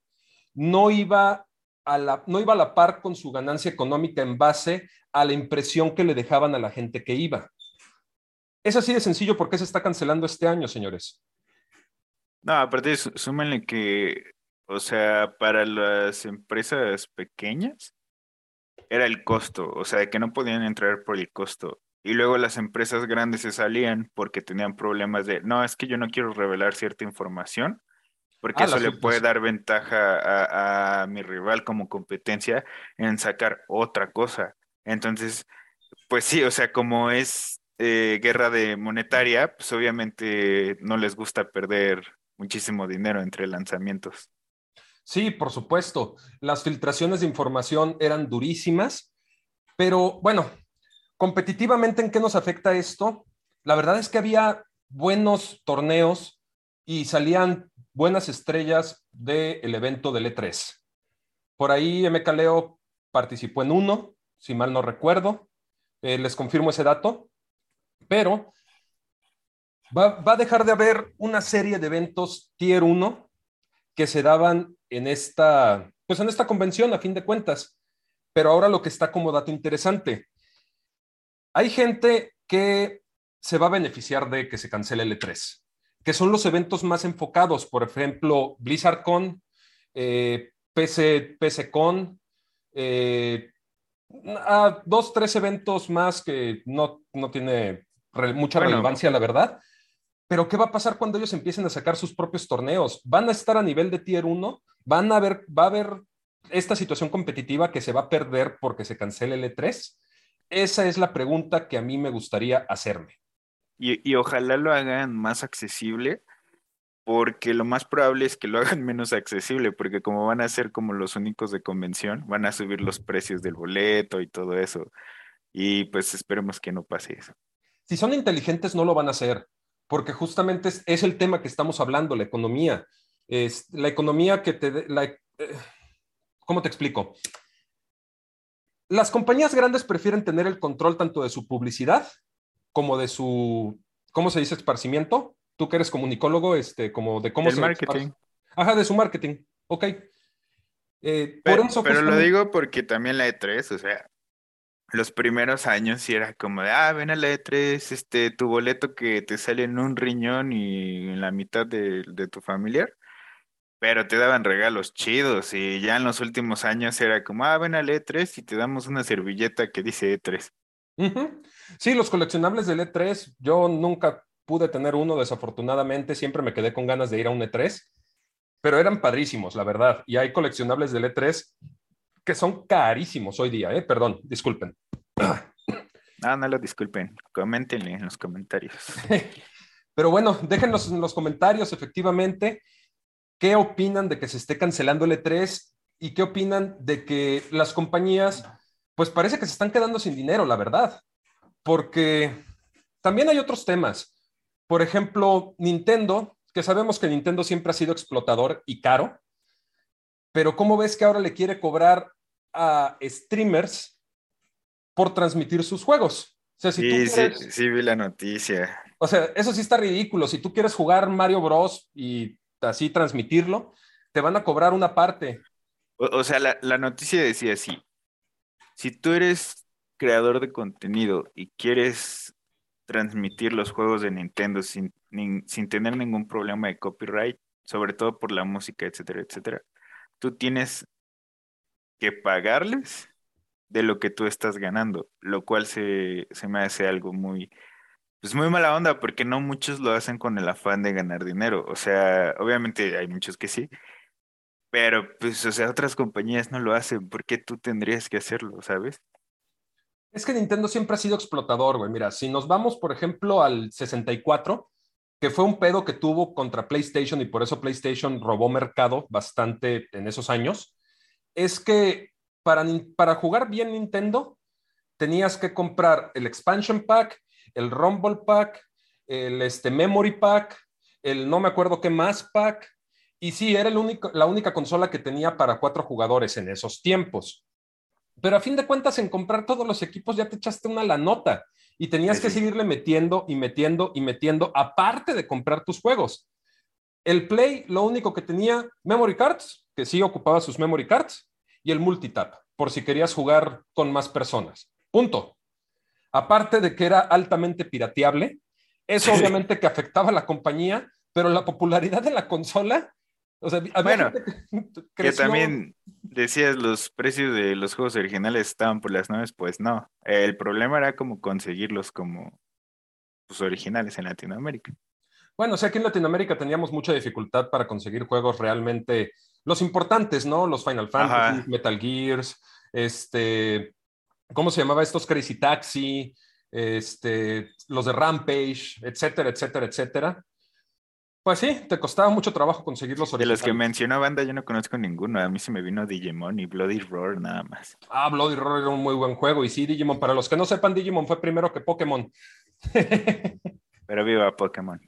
no 0.55 0.91
iba 0.91 1.47
a 1.85 1.99
la, 1.99 2.23
no 2.27 2.41
iba 2.41 2.53
a 2.53 2.57
la 2.57 2.75
par 2.75 3.01
con 3.01 3.17
su 3.17 3.33
ganancia 3.33 3.71
económica 3.71 4.23
en 4.23 4.37
base 4.37 4.89
a 5.13 5.25
la 5.25 5.33
impresión 5.33 5.95
que 5.95 6.05
le 6.05 6.15
dejaban 6.15 6.55
a 6.55 6.59
la 6.59 6.71
gente 6.71 7.03
que 7.03 7.15
iba. 7.15 7.51
Es 8.63 8.77
así 8.77 8.93
de 8.93 9.01
sencillo 9.01 9.37
porque 9.37 9.59
se 9.59 9.65
está 9.65 9.83
cancelando 9.83 10.27
este 10.27 10.47
año, 10.47 10.69
señores. 10.69 11.23
No, 12.43 12.55
aparte, 12.55 12.97
súmenle 12.97 13.65
que, 13.65 14.23
o 14.67 14.81
sea, 14.81 15.35
para 15.39 15.65
las 15.65 16.25
empresas 16.25 17.07
pequeñas 17.09 17.95
era 18.89 19.07
el 19.07 19.25
costo, 19.25 19.71
o 19.71 19.85
sea, 19.85 20.09
que 20.09 20.19
no 20.19 20.33
podían 20.33 20.63
entrar 20.63 21.05
por 21.05 21.19
el 21.19 21.31
costo. 21.31 21.81
Y 22.03 22.15
luego 22.15 22.39
las 22.39 22.57
empresas 22.57 23.07
grandes 23.07 23.43
se 23.43 23.53
salían 23.53 24.11
porque 24.15 24.41
tenían 24.41 24.77
problemas 24.77 25.27
de, 25.27 25.41
no, 25.43 25.63
es 25.65 25.77
que 25.77 25.87
yo 25.87 25.99
no 25.99 26.09
quiero 26.09 26.33
revelar 26.33 26.75
cierta 26.75 27.05
información, 27.05 27.83
porque 28.41 28.63
ah, 28.63 28.67
eso 28.67 28.79
le 28.79 28.93
puede 28.93 29.21
dar 29.21 29.41
ventaja 29.41 31.03
a, 31.03 31.07
mi 31.07 31.23
rival 31.23 31.63
como 31.63 31.89
competencia 31.89 32.65
en 32.97 33.19
sacar 33.19 33.61
otra 33.69 34.13
cosa. 34.13 34.55
Entonces, 34.85 35.47
pues 36.09 36.25
sí, 36.25 36.43
o 36.43 36.51
sea, 36.51 36.73
como 36.73 37.11
es 37.11 37.61
eh, 37.79 38.19
guerra 38.23 38.49
de 38.49 38.79
monetaria, 38.79 39.55
pues 39.57 39.71
obviamente 39.73 40.79
no 40.81 40.97
les 40.97 41.17
gusta 41.17 41.51
perder 41.51 42.03
muchísimo 42.39 42.87
dinero 42.89 43.21
entre 43.21 43.47
lanzamientos. 43.47 44.31
Sí, 45.05 45.31
por 45.31 45.51
supuesto. 45.51 46.17
Las 46.41 46.63
filtraciones 46.63 47.21
de 47.21 47.27
información 47.27 47.97
eran 48.01 48.31
durísimas, 48.31 49.13
pero 49.77 50.21
bueno, 50.23 50.51
competitivamente, 51.21 52.01
¿en 52.01 52.11
qué 52.11 52.19
nos 52.19 52.35
afecta 52.35 52.73
esto? 52.73 53.27
La 53.63 53.75
verdad 53.75 53.99
es 53.99 54.09
que 54.09 54.17
había 54.17 54.65
buenos 54.89 55.61
torneos 55.67 56.41
y 56.87 57.05
salían 57.05 57.71
buenas 57.93 58.31
estrellas 58.31 59.07
del 59.13 59.75
evento 59.75 60.13
del 60.13 60.35
E3. 60.35 60.79
Por 61.59 61.73
ahí 61.73 62.09
MK 62.09 62.27
Leo 62.29 62.81
participó 63.11 63.63
en 63.63 63.71
uno, 63.71 64.15
si 64.39 64.55
mal 64.55 64.73
no 64.73 64.81
recuerdo. 64.81 65.51
Eh, 66.01 66.17
les 66.17 66.35
confirmo 66.35 66.71
ese 66.71 66.85
dato. 66.85 67.29
Pero 68.09 68.55
va, 69.95 70.23
a 70.25 70.37
dejar 70.37 70.65
de 70.65 70.73
haber 70.73 71.13
una 71.19 71.43
serie 71.43 71.79
de 71.79 71.87
eventos 71.87 72.51
tier 72.57 72.83
1 72.83 73.29
que 73.95 74.07
se 74.07 74.23
daban 74.23 74.75
en 74.89 75.07
esta, 75.07 75.93
pues 76.07 76.19
en 76.19 76.31
esta 76.31 76.47
convención, 76.47 76.95
a 76.95 76.99
fin 76.99 77.13
de 77.13 77.27
cuentas. 77.27 77.77
Pero 78.33 78.53
ahora 78.53 78.71
lo 78.71 78.81
que 78.81 78.89
está 78.89 79.13
como 79.13 79.31
dato 79.31 79.51
interesante. 79.51 80.30
Hay 81.53 81.71
gente 81.71 82.33
que 82.47 83.03
se 83.41 83.59
va 83.59 83.67
a 83.67 83.71
beneficiar 83.71 84.31
de 84.31 84.49
que 84.49 84.59
se 84.59 84.71
cancele 84.71 85.03
el 85.03 85.19
E3, 85.19 85.63
que 86.05 86.13
son 86.13 86.31
los 86.31 86.47
eventos 86.47 86.85
más 86.85 87.05
enfocados, 87.05 87.67
por 87.67 87.83
ejemplo, 87.83 88.57
BlizzardCon, 88.59 89.43
eh, 89.95 90.51
PC, 90.73 91.37
PCCon, 91.39 92.21
eh, 92.73 93.51
a 94.37 94.83
dos, 94.85 95.13
tres 95.13 95.35
eventos 95.37 95.89
más 95.91 96.23
que 96.23 96.63
no, 96.67 97.03
no 97.13 97.31
tiene 97.31 97.87
mucha 98.35 98.61
relevancia, 98.61 99.11
la 99.11 99.19
verdad. 99.19 99.61
Pero 100.27 100.49
¿qué 100.49 100.57
va 100.57 100.67
a 100.67 100.73
pasar 100.73 100.97
cuando 100.99 101.19
ellos 101.19 101.33
empiecen 101.33 101.67
a 101.67 101.71
sacar 101.71 101.97
sus 101.97 102.15
propios 102.15 102.47
torneos? 102.47 103.01
¿Van 103.05 103.29
a 103.29 103.33
estar 103.33 103.57
a 103.57 103.63
nivel 103.63 103.91
de 103.91 103.99
tier 103.99 104.25
1? 104.25 104.63
¿Van 104.85 105.11
a 105.13 105.21
ver, 105.21 105.45
va 105.47 105.65
a 105.65 105.67
haber 105.67 106.03
esta 106.51 106.77
situación 106.77 107.09
competitiva 107.09 107.73
que 107.73 107.81
se 107.81 107.93
va 107.93 108.03
a 108.03 108.09
perder 108.09 108.57
porque 108.61 108.85
se 108.85 108.97
cancele 108.97 109.35
el 109.35 109.55
E3? 109.55 109.97
Esa 110.51 110.87
es 110.87 110.99
la 110.99 111.13
pregunta 111.13 111.69
que 111.69 111.79
a 111.79 111.83
mí 111.83 111.97
me 111.97 112.11
gustaría 112.11 112.59
hacerme. 112.69 113.19
Y, 113.79 114.09
y 114.09 114.17
ojalá 114.17 114.57
lo 114.57 114.73
hagan 114.73 115.17
más 115.17 115.43
accesible 115.43 116.23
porque 117.05 117.55
lo 117.55 117.65
más 117.65 117.85
probable 117.85 118.25
es 118.25 118.37
que 118.37 118.47
lo 118.47 118.59
hagan 118.61 118.85
menos 118.85 119.13
accesible, 119.13 119.73
porque 119.73 120.01
como 120.01 120.27
van 120.27 120.41
a 120.41 120.49
ser 120.49 120.71
como 120.71 120.93
los 120.93 121.17
únicos 121.17 121.51
de 121.51 121.63
convención, 121.63 122.25
van 122.29 122.47
a 122.47 122.53
subir 122.53 122.81
los 122.81 123.01
precios 123.01 123.43
del 123.43 123.55
boleto 123.55 124.21
y 124.21 124.29
todo 124.29 124.57
eso. 124.57 124.93
Y 125.53 125.85
pues 125.87 126.15
esperemos 126.15 126.61
que 126.61 126.71
no 126.71 126.85
pase 126.85 127.15
eso. 127.19 127.33
Si 127.85 127.97
son 127.97 128.15
inteligentes, 128.15 128.75
no 128.77 128.85
lo 128.85 128.95
van 128.95 129.09
a 129.09 129.11
hacer. 129.11 129.49
porque 129.89 130.13
justamente 130.13 130.69
es, 130.87 131.03
el 131.03 131.19
tema 131.19 131.43
que 131.43 131.49
estamos 131.49 131.81
hablando, 131.81 132.15
la 132.15 132.23
economía. 132.23 132.87
Es 133.27 133.67
la 133.73 133.89
economía 133.89 134.41
que 134.41 134.53
te... 134.53 134.89
La, 134.89 135.03
eh, 135.03 135.19
¿Cómo 136.47 136.63
te 136.63 136.69
explico? 136.69 137.17
Las 138.91 139.11
compañías 139.11 139.55
grandes 139.55 139.85
prefieren 139.85 140.25
tener 140.25 140.47
el 140.47 140.59
control 140.59 140.99
tanto 140.99 141.23
de 141.23 141.31
su 141.31 141.47
publicidad 141.47 142.07
como 142.73 142.99
de 142.99 143.09
su, 143.09 143.81
¿cómo 144.13 144.31
se 144.31 144.41
dice? 144.41 144.55
Esparcimiento. 144.55 145.35
Tú 145.57 145.69
que 145.69 145.77
eres 145.77 145.91
comunicólogo, 145.91 146.57
este, 146.57 146.93
como 146.93 147.23
de 147.23 147.33
cómo 147.33 147.49
el 147.49 147.57
marketing. 147.57 148.11
Ajá, 148.57 148.75
de 148.75 148.85
su 148.85 148.95
marketing. 148.95 149.37
Ok. 149.69 149.85
Eh, 151.03 151.41
pero, 151.43 151.67
pero 151.83 152.03
lo 152.03 152.17
digo 152.19 152.51
porque 152.51 152.83
también 152.83 153.17
la 153.17 153.27
E3, 153.27 153.75
o 153.75 153.79
sea, 153.79 154.11
los 154.93 155.13
primeros 155.13 155.67
años 155.67 156.03
sí 156.03 156.15
era 156.15 156.35
como 156.35 156.63
de, 156.63 156.71
ah, 156.71 156.93
ven 156.93 157.11
a 157.11 157.17
la 157.17 157.29
E3, 157.29 157.93
este, 157.93 158.31
tu 158.31 158.49
boleto 158.49 158.95
que 158.95 159.23
te 159.23 159.39
sale 159.39 159.65
en 159.65 159.79
un 159.79 159.97
riñón 159.97 160.53
y 160.53 161.09
en 161.09 161.21
la 161.21 161.31
mitad 161.31 161.67
de, 161.67 162.05
tu 162.31 162.41
familiar, 162.41 162.93
pero 163.81 164.07
te 164.07 164.19
daban 164.19 164.45
regalos 164.45 164.93
chidos 164.93 165.55
y 165.55 165.81
ya 165.81 165.97
en 165.97 166.05
los 166.05 166.21
últimos 166.21 166.65
años 166.67 167.01
era 167.01 167.25
como, 167.25 167.47
ah, 167.47 167.57
ven 167.57 167.75
a 167.75 167.83
la 167.83 167.95
E3 167.95 168.39
y 168.39 168.43
te 168.43 168.55
damos 168.55 168.87
una 168.87 169.03
servilleta 169.03 169.71
que 169.71 169.83
dice 169.83 170.21
E3. 170.21 170.51
Sí, 171.79 171.95
los 171.95 172.11
coleccionables 172.11 172.67
del 172.67 172.81
E3, 172.81 173.37
yo 173.39 173.69
nunca 173.69 174.23
pude 174.45 174.69
tener 174.69 174.95
uno, 174.95 175.17
desafortunadamente, 175.17 176.15
siempre 176.15 176.43
me 176.43 176.53
quedé 176.53 176.75
con 176.75 176.87
ganas 176.87 177.09
de 177.09 177.21
ir 177.21 177.27
a 177.27 177.31
un 177.31 177.41
E3, 177.41 177.83
pero 178.61 178.79
eran 178.79 179.01
padrísimos, 179.01 179.55
la 179.55 179.65
verdad, 179.65 180.05
y 180.07 180.19
hay 180.19 180.31
coleccionables 180.33 180.93
del 180.93 181.05
E3 181.05 181.43
que 182.23 182.35
son 182.35 182.67
carísimos 182.67 183.41
hoy 183.41 183.49
día, 183.49 183.73
¿eh? 183.73 183.81
Perdón, 183.81 184.21
disculpen. 184.25 184.77
No, 186.23 186.37
no 186.37 186.49
lo 186.49 186.59
disculpen, 186.59 187.17
coméntenle 187.33 187.93
en 187.93 188.05
los 188.05 188.19
comentarios. 188.19 188.75
Pero 189.95 190.11
bueno, 190.11 190.39
déjenos 190.43 190.91
en 190.91 191.01
los 191.01 191.15
comentarios, 191.15 191.73
efectivamente, 191.73 192.63
qué 193.41 193.57
opinan 193.57 194.09
de 194.09 194.21
que 194.21 194.29
se 194.29 194.37
esté 194.37 194.59
cancelando 194.59 195.07
el 195.07 195.13
E3 195.13 195.73
y 195.99 196.15
qué 196.15 196.23
opinan 196.23 196.77
de 196.79 197.05
que 197.05 197.43
las 197.51 197.73
compañías, 197.73 198.45
pues 198.95 199.09
parece 199.09 199.39
que 199.39 199.47
se 199.47 199.53
están 199.53 199.73
quedando 199.73 199.99
sin 199.99 200.15
dinero, 200.15 200.45
la 200.45 200.57
verdad. 200.57 201.01
Porque 201.63 202.45
también 203.01 203.31
hay 203.31 203.39
otros 203.39 203.65
temas. 203.65 204.15
Por 204.67 204.83
ejemplo, 204.83 205.55
Nintendo, 205.59 206.37
que 206.53 206.63
sabemos 206.63 206.99
que 206.99 207.09
Nintendo 207.09 207.43
siempre 207.43 207.71
ha 207.71 207.75
sido 207.75 207.93
explotador 207.93 208.63
y 208.67 208.81
caro, 208.83 209.19
pero 210.33 210.55
¿cómo 210.55 210.77
ves 210.77 210.97
que 210.97 211.07
ahora 211.07 211.19
le 211.19 211.33
quiere 211.33 211.59
cobrar 211.61 212.13
a 212.53 212.99
streamers 213.03 213.99
por 214.95 215.15
transmitir 215.15 215.65
sus 215.65 215.83
juegos? 215.83 216.39
O 216.57 216.61
sea, 216.61 216.73
si 216.73 216.83
sí, 216.83 217.07
sí, 217.09 217.51
sí, 217.51 217.69
vi 217.71 217.81
la 217.81 217.97
noticia. 217.97 218.79
O 218.99 219.07
sea, 219.07 219.31
eso 219.35 219.51
sí 219.55 219.63
está 219.63 219.79
ridículo. 219.79 220.29
Si 220.29 220.39
tú 220.39 220.53
quieres 220.53 220.75
jugar 220.75 221.09
Mario 221.09 221.41
Bros. 221.41 221.89
y 221.95 222.39
así 222.61 222.91
transmitirlo, 222.91 223.75
te 224.13 224.21
van 224.21 224.37
a 224.37 224.45
cobrar 224.45 224.73
una 224.73 224.95
parte. 224.95 225.41
O, 225.97 226.25
sea, 226.25 226.39
la, 226.39 226.59
la, 226.63 226.79
noticia 226.79 227.23
decía 227.23 227.53
así. 227.53 227.83
Si 228.75 228.91
tú 228.91 229.13
eres 229.13 229.67
creador 229.97 230.41
de 230.41 230.53
contenido 230.53 231.31
y 231.35 231.51
quieres 231.51 232.35
transmitir 232.87 233.53
los 233.53 233.71
juegos 233.71 234.03
de 234.03 234.11
Nintendo 234.11 234.63
sin, 234.63 234.93
sin 235.47 235.69
tener 235.69 235.97
ningún 235.97 236.27
problema 236.27 236.69
de 236.69 236.79
copyright, 236.79 237.39
sobre 237.63 237.93
todo 237.93 238.19
por 238.19 238.33
la 238.33 238.45
música, 238.45 238.87
etcétera, 238.87 239.21
etcétera, 239.21 239.63
tú 240.19 240.37
tienes 240.37 240.87
que 241.99 242.13
pagarles 242.13 243.09
de 243.69 243.85
lo 243.85 244.01
que 244.01 244.11
tú 244.11 244.27
estás 244.27 244.59
ganando, 244.59 245.09
lo 245.21 245.45
cual 245.45 245.67
se, 245.67 246.27
me 246.49 246.61
hace 246.61 246.89
algo 246.89 247.13
muy, 247.13 247.51
pues 248.21 248.35
muy 248.35 248.51
mala 248.51 248.77
onda, 248.77 249.01
porque 249.01 249.25
no 249.25 249.41
muchos 249.41 249.81
lo 249.81 249.93
hacen 249.93 250.19
con 250.19 250.39
el 250.39 250.49
afán 250.49 250.83
de 250.83 250.93
ganar 250.93 251.25
dinero. 251.25 251.65
O 251.69 251.77
sea, 251.77 252.35
obviamente 252.39 252.97
hay 252.99 253.09
muchos 253.09 253.37
que 253.37 253.49
sí, 253.49 253.69
pero 254.71 255.09
pues, 255.19 255.45
o 255.47 255.53
sea, 255.53 255.71
otras 255.71 255.97
compañías 255.97 256.51
no 256.51 256.61
lo 256.61 256.75
hacen, 256.75 257.09
¿por 257.09 257.25
qué 257.25 257.39
tú 257.39 257.59
tendrías 257.59 258.09
que 258.09 258.19
hacerlo, 258.19 258.63
sabes? 258.63 259.01
Es 260.13 260.27
que 260.27 260.35
Nintendo 260.35 260.69
siempre 260.69 260.95
ha 260.95 260.99
sido 260.99 261.15
explotador, 261.15 261.79
güey. 261.79 261.91
Mira, 261.91 262.11
si 262.11 262.29
nos 262.29 262.49
vamos, 262.49 262.77
por 262.77 262.93
ejemplo, 262.93 263.43
al 263.43 263.73
64, 263.73 264.71
que 265.21 265.31
fue 265.31 265.45
un 265.45 265.59
pedo 265.59 265.85
que 265.85 265.93
tuvo 265.93 266.35
contra 266.35 266.67
PlayStation 266.67 267.21
y 267.21 267.27
por 267.27 267.43
eso 267.43 267.61
PlayStation 267.61 268.21
robó 268.21 268.49
mercado 268.49 269.07
bastante 269.09 269.89
en 269.93 270.09
esos 270.09 270.31
años, 270.31 270.77
es 271.35 271.61
que 271.61 272.11
para, 272.43 272.65
para 272.97 273.17
jugar 273.17 273.51
bien 273.51 273.73
Nintendo 273.73 274.39
tenías 274.97 275.37
que 275.37 275.55
comprar 275.55 276.11
el 276.15 276.27
expansion 276.27 276.85
pack, 276.87 277.21
el 277.55 277.71
Rumble 277.71 278.19
pack, 278.27 278.63
el 279.07 279.43
este, 279.43 279.71
memory 279.71 280.19
pack, 280.19 280.59
el 281.03 281.29
no 281.29 281.41
me 281.41 281.49
acuerdo 281.49 281.81
qué 281.81 281.91
más 281.91 282.29
pack, 282.33 282.69
y 283.19 283.33
sí, 283.33 283.55
era 283.55 283.69
el 283.69 283.77
único, 283.77 284.11
la 284.15 284.27
única 284.27 284.55
consola 284.55 284.91
que 284.91 284.99
tenía 284.99 285.37
para 285.37 285.61
cuatro 285.61 285.83
jugadores 285.83 286.37
en 286.37 286.49
esos 286.49 286.81
tiempos. 286.81 287.45
Pero 288.21 288.37
a 288.37 288.41
fin 288.41 288.57
de 288.57 288.67
cuentas, 288.67 288.99
en 288.99 289.09
comprar 289.09 289.47
todos 289.47 289.67
los 289.67 289.83
equipos 289.83 290.17
ya 290.17 290.29
te 290.29 290.37
echaste 290.37 290.69
una 290.69 290.85
la 290.85 290.99
nota 290.99 291.45
y 291.79 291.89
tenías 291.89 292.21
que 292.21 292.31
seguirle 292.31 292.65
metiendo 292.65 293.25
y 293.29 293.37
metiendo 293.37 293.93
y 293.95 294.01
metiendo, 294.01 294.53
aparte 294.55 295.15
de 295.15 295.27
comprar 295.27 295.65
tus 295.65 295.81
juegos. 295.81 296.29
El 297.05 297.27
Play, 297.29 297.65
lo 297.69 297.83
único 297.83 298.13
que 298.13 298.21
tenía, 298.21 298.69
memory 298.85 299.17
cards, 299.17 299.67
que 299.75 299.87
sí 299.87 300.03
ocupaba 300.03 300.41
sus 300.41 300.59
memory 300.59 300.87
cards, 300.87 301.31
y 301.63 301.73
el 301.73 301.81
multitap, 301.81 302.35
por 302.57 302.71
si 302.71 302.85
querías 302.85 303.15
jugar 303.15 303.63
con 303.73 303.93
más 303.93 304.09
personas. 304.09 304.71
Punto. 304.91 305.37
Aparte 306.13 306.61
de 306.61 306.75
que 306.75 306.87
era 306.87 307.01
altamente 307.01 307.65
pirateable, 307.65 308.39
eso 308.87 309.13
obviamente 309.13 309.61
que 309.61 309.67
afectaba 309.67 310.09
a 310.09 310.13
la 310.13 310.27
compañía, 310.27 310.91
pero 311.13 311.29
la 311.29 311.45
popularidad 311.45 312.03
de 312.03 312.11
la 312.11 312.27
consola 312.27 312.93
o 313.43 313.49
sea, 313.49 313.63
bueno, 313.83 314.13
que 314.95 315.13
también 315.13 315.75
decías 316.03 316.57
los 316.57 316.91
precios 316.91 317.35
de 317.35 317.57
los 317.57 317.75
juegos 317.75 317.97
originales 317.97 318.49
estaban 318.49 318.81
por 318.81 318.91
las 318.91 319.09
nubes, 319.09 319.33
pues 319.33 319.61
no. 319.61 319.91
El 320.05 320.37
problema 320.37 320.79
era 320.79 320.95
como 320.95 321.21
conseguirlos 321.21 321.91
como 321.91 322.39
pues, 323.27 323.41
originales 323.41 323.99
en 323.99 324.05
Latinoamérica. 324.05 324.73
Bueno, 325.39 325.55
o 325.55 325.57
sea, 325.57 325.71
aquí 325.71 325.79
en 325.79 325.85
Latinoamérica 325.85 326.37
teníamos 326.37 326.71
mucha 326.71 326.93
dificultad 326.93 327.49
para 327.49 327.67
conseguir 327.67 328.05
juegos 328.05 328.39
realmente 328.39 329.13
los 329.45 329.63
importantes, 329.63 330.27
¿no? 330.27 330.47
Los 330.47 330.63
Final 330.63 330.91
Fantasy, 330.91 331.49
Metal 331.49 331.79
Gears, 331.81 332.39
este, 332.75 333.75
¿cómo 334.33 334.51
se 334.51 334.61
llamaba 334.61 334.83
estos? 334.83 335.07
Crazy 335.07 335.37
Taxi, 335.37 336.15
este, 336.51 337.51
los 337.69 337.85
de 337.85 337.93
Rampage, 337.93 338.77
etcétera, 338.83 339.31
etcétera, 339.31 339.67
etcétera. 339.67 340.25
Pues 341.23 341.39
sí, 341.39 341.67
te 341.69 341.79
costaba 341.79 342.09
mucho 342.09 342.33
trabajo 342.33 342.65
conseguir 342.65 342.99
los 342.99 343.17
De 343.17 343.27
los 343.27 343.43
que 343.43 343.53
mencionó 343.53 344.01
banda, 344.01 344.23
yo 344.23 344.33
no 344.33 344.45
conozco 344.45 344.79
ninguno. 344.79 345.21
A 345.21 345.29
mí 345.29 345.39
se 345.39 345.53
me 345.53 345.61
vino 345.61 345.85
Digimon 345.85 346.41
y 346.41 346.47
Bloody 346.47 346.79
Roar 346.79 347.21
nada 347.21 347.43
más. 347.43 347.77
Ah, 347.91 348.09
Bloody 348.09 348.37
Roar 348.37 348.63
era 348.63 348.71
un 348.71 348.83
muy 348.83 348.95
buen 348.95 349.15
juego. 349.15 349.45
Y 349.45 349.51
sí, 349.51 349.67
Digimon, 349.67 350.01
para 350.01 350.15
los 350.15 350.31
que 350.31 350.37
no 350.37 350.47
sepan, 350.47 350.73
Digimon 350.73 351.07
fue 351.07 351.21
primero 351.21 351.53
que 351.53 351.61
Pokémon. 351.61 352.11
pero 353.87 354.05
viva 354.05 354.35
Pokémon. 354.35 354.81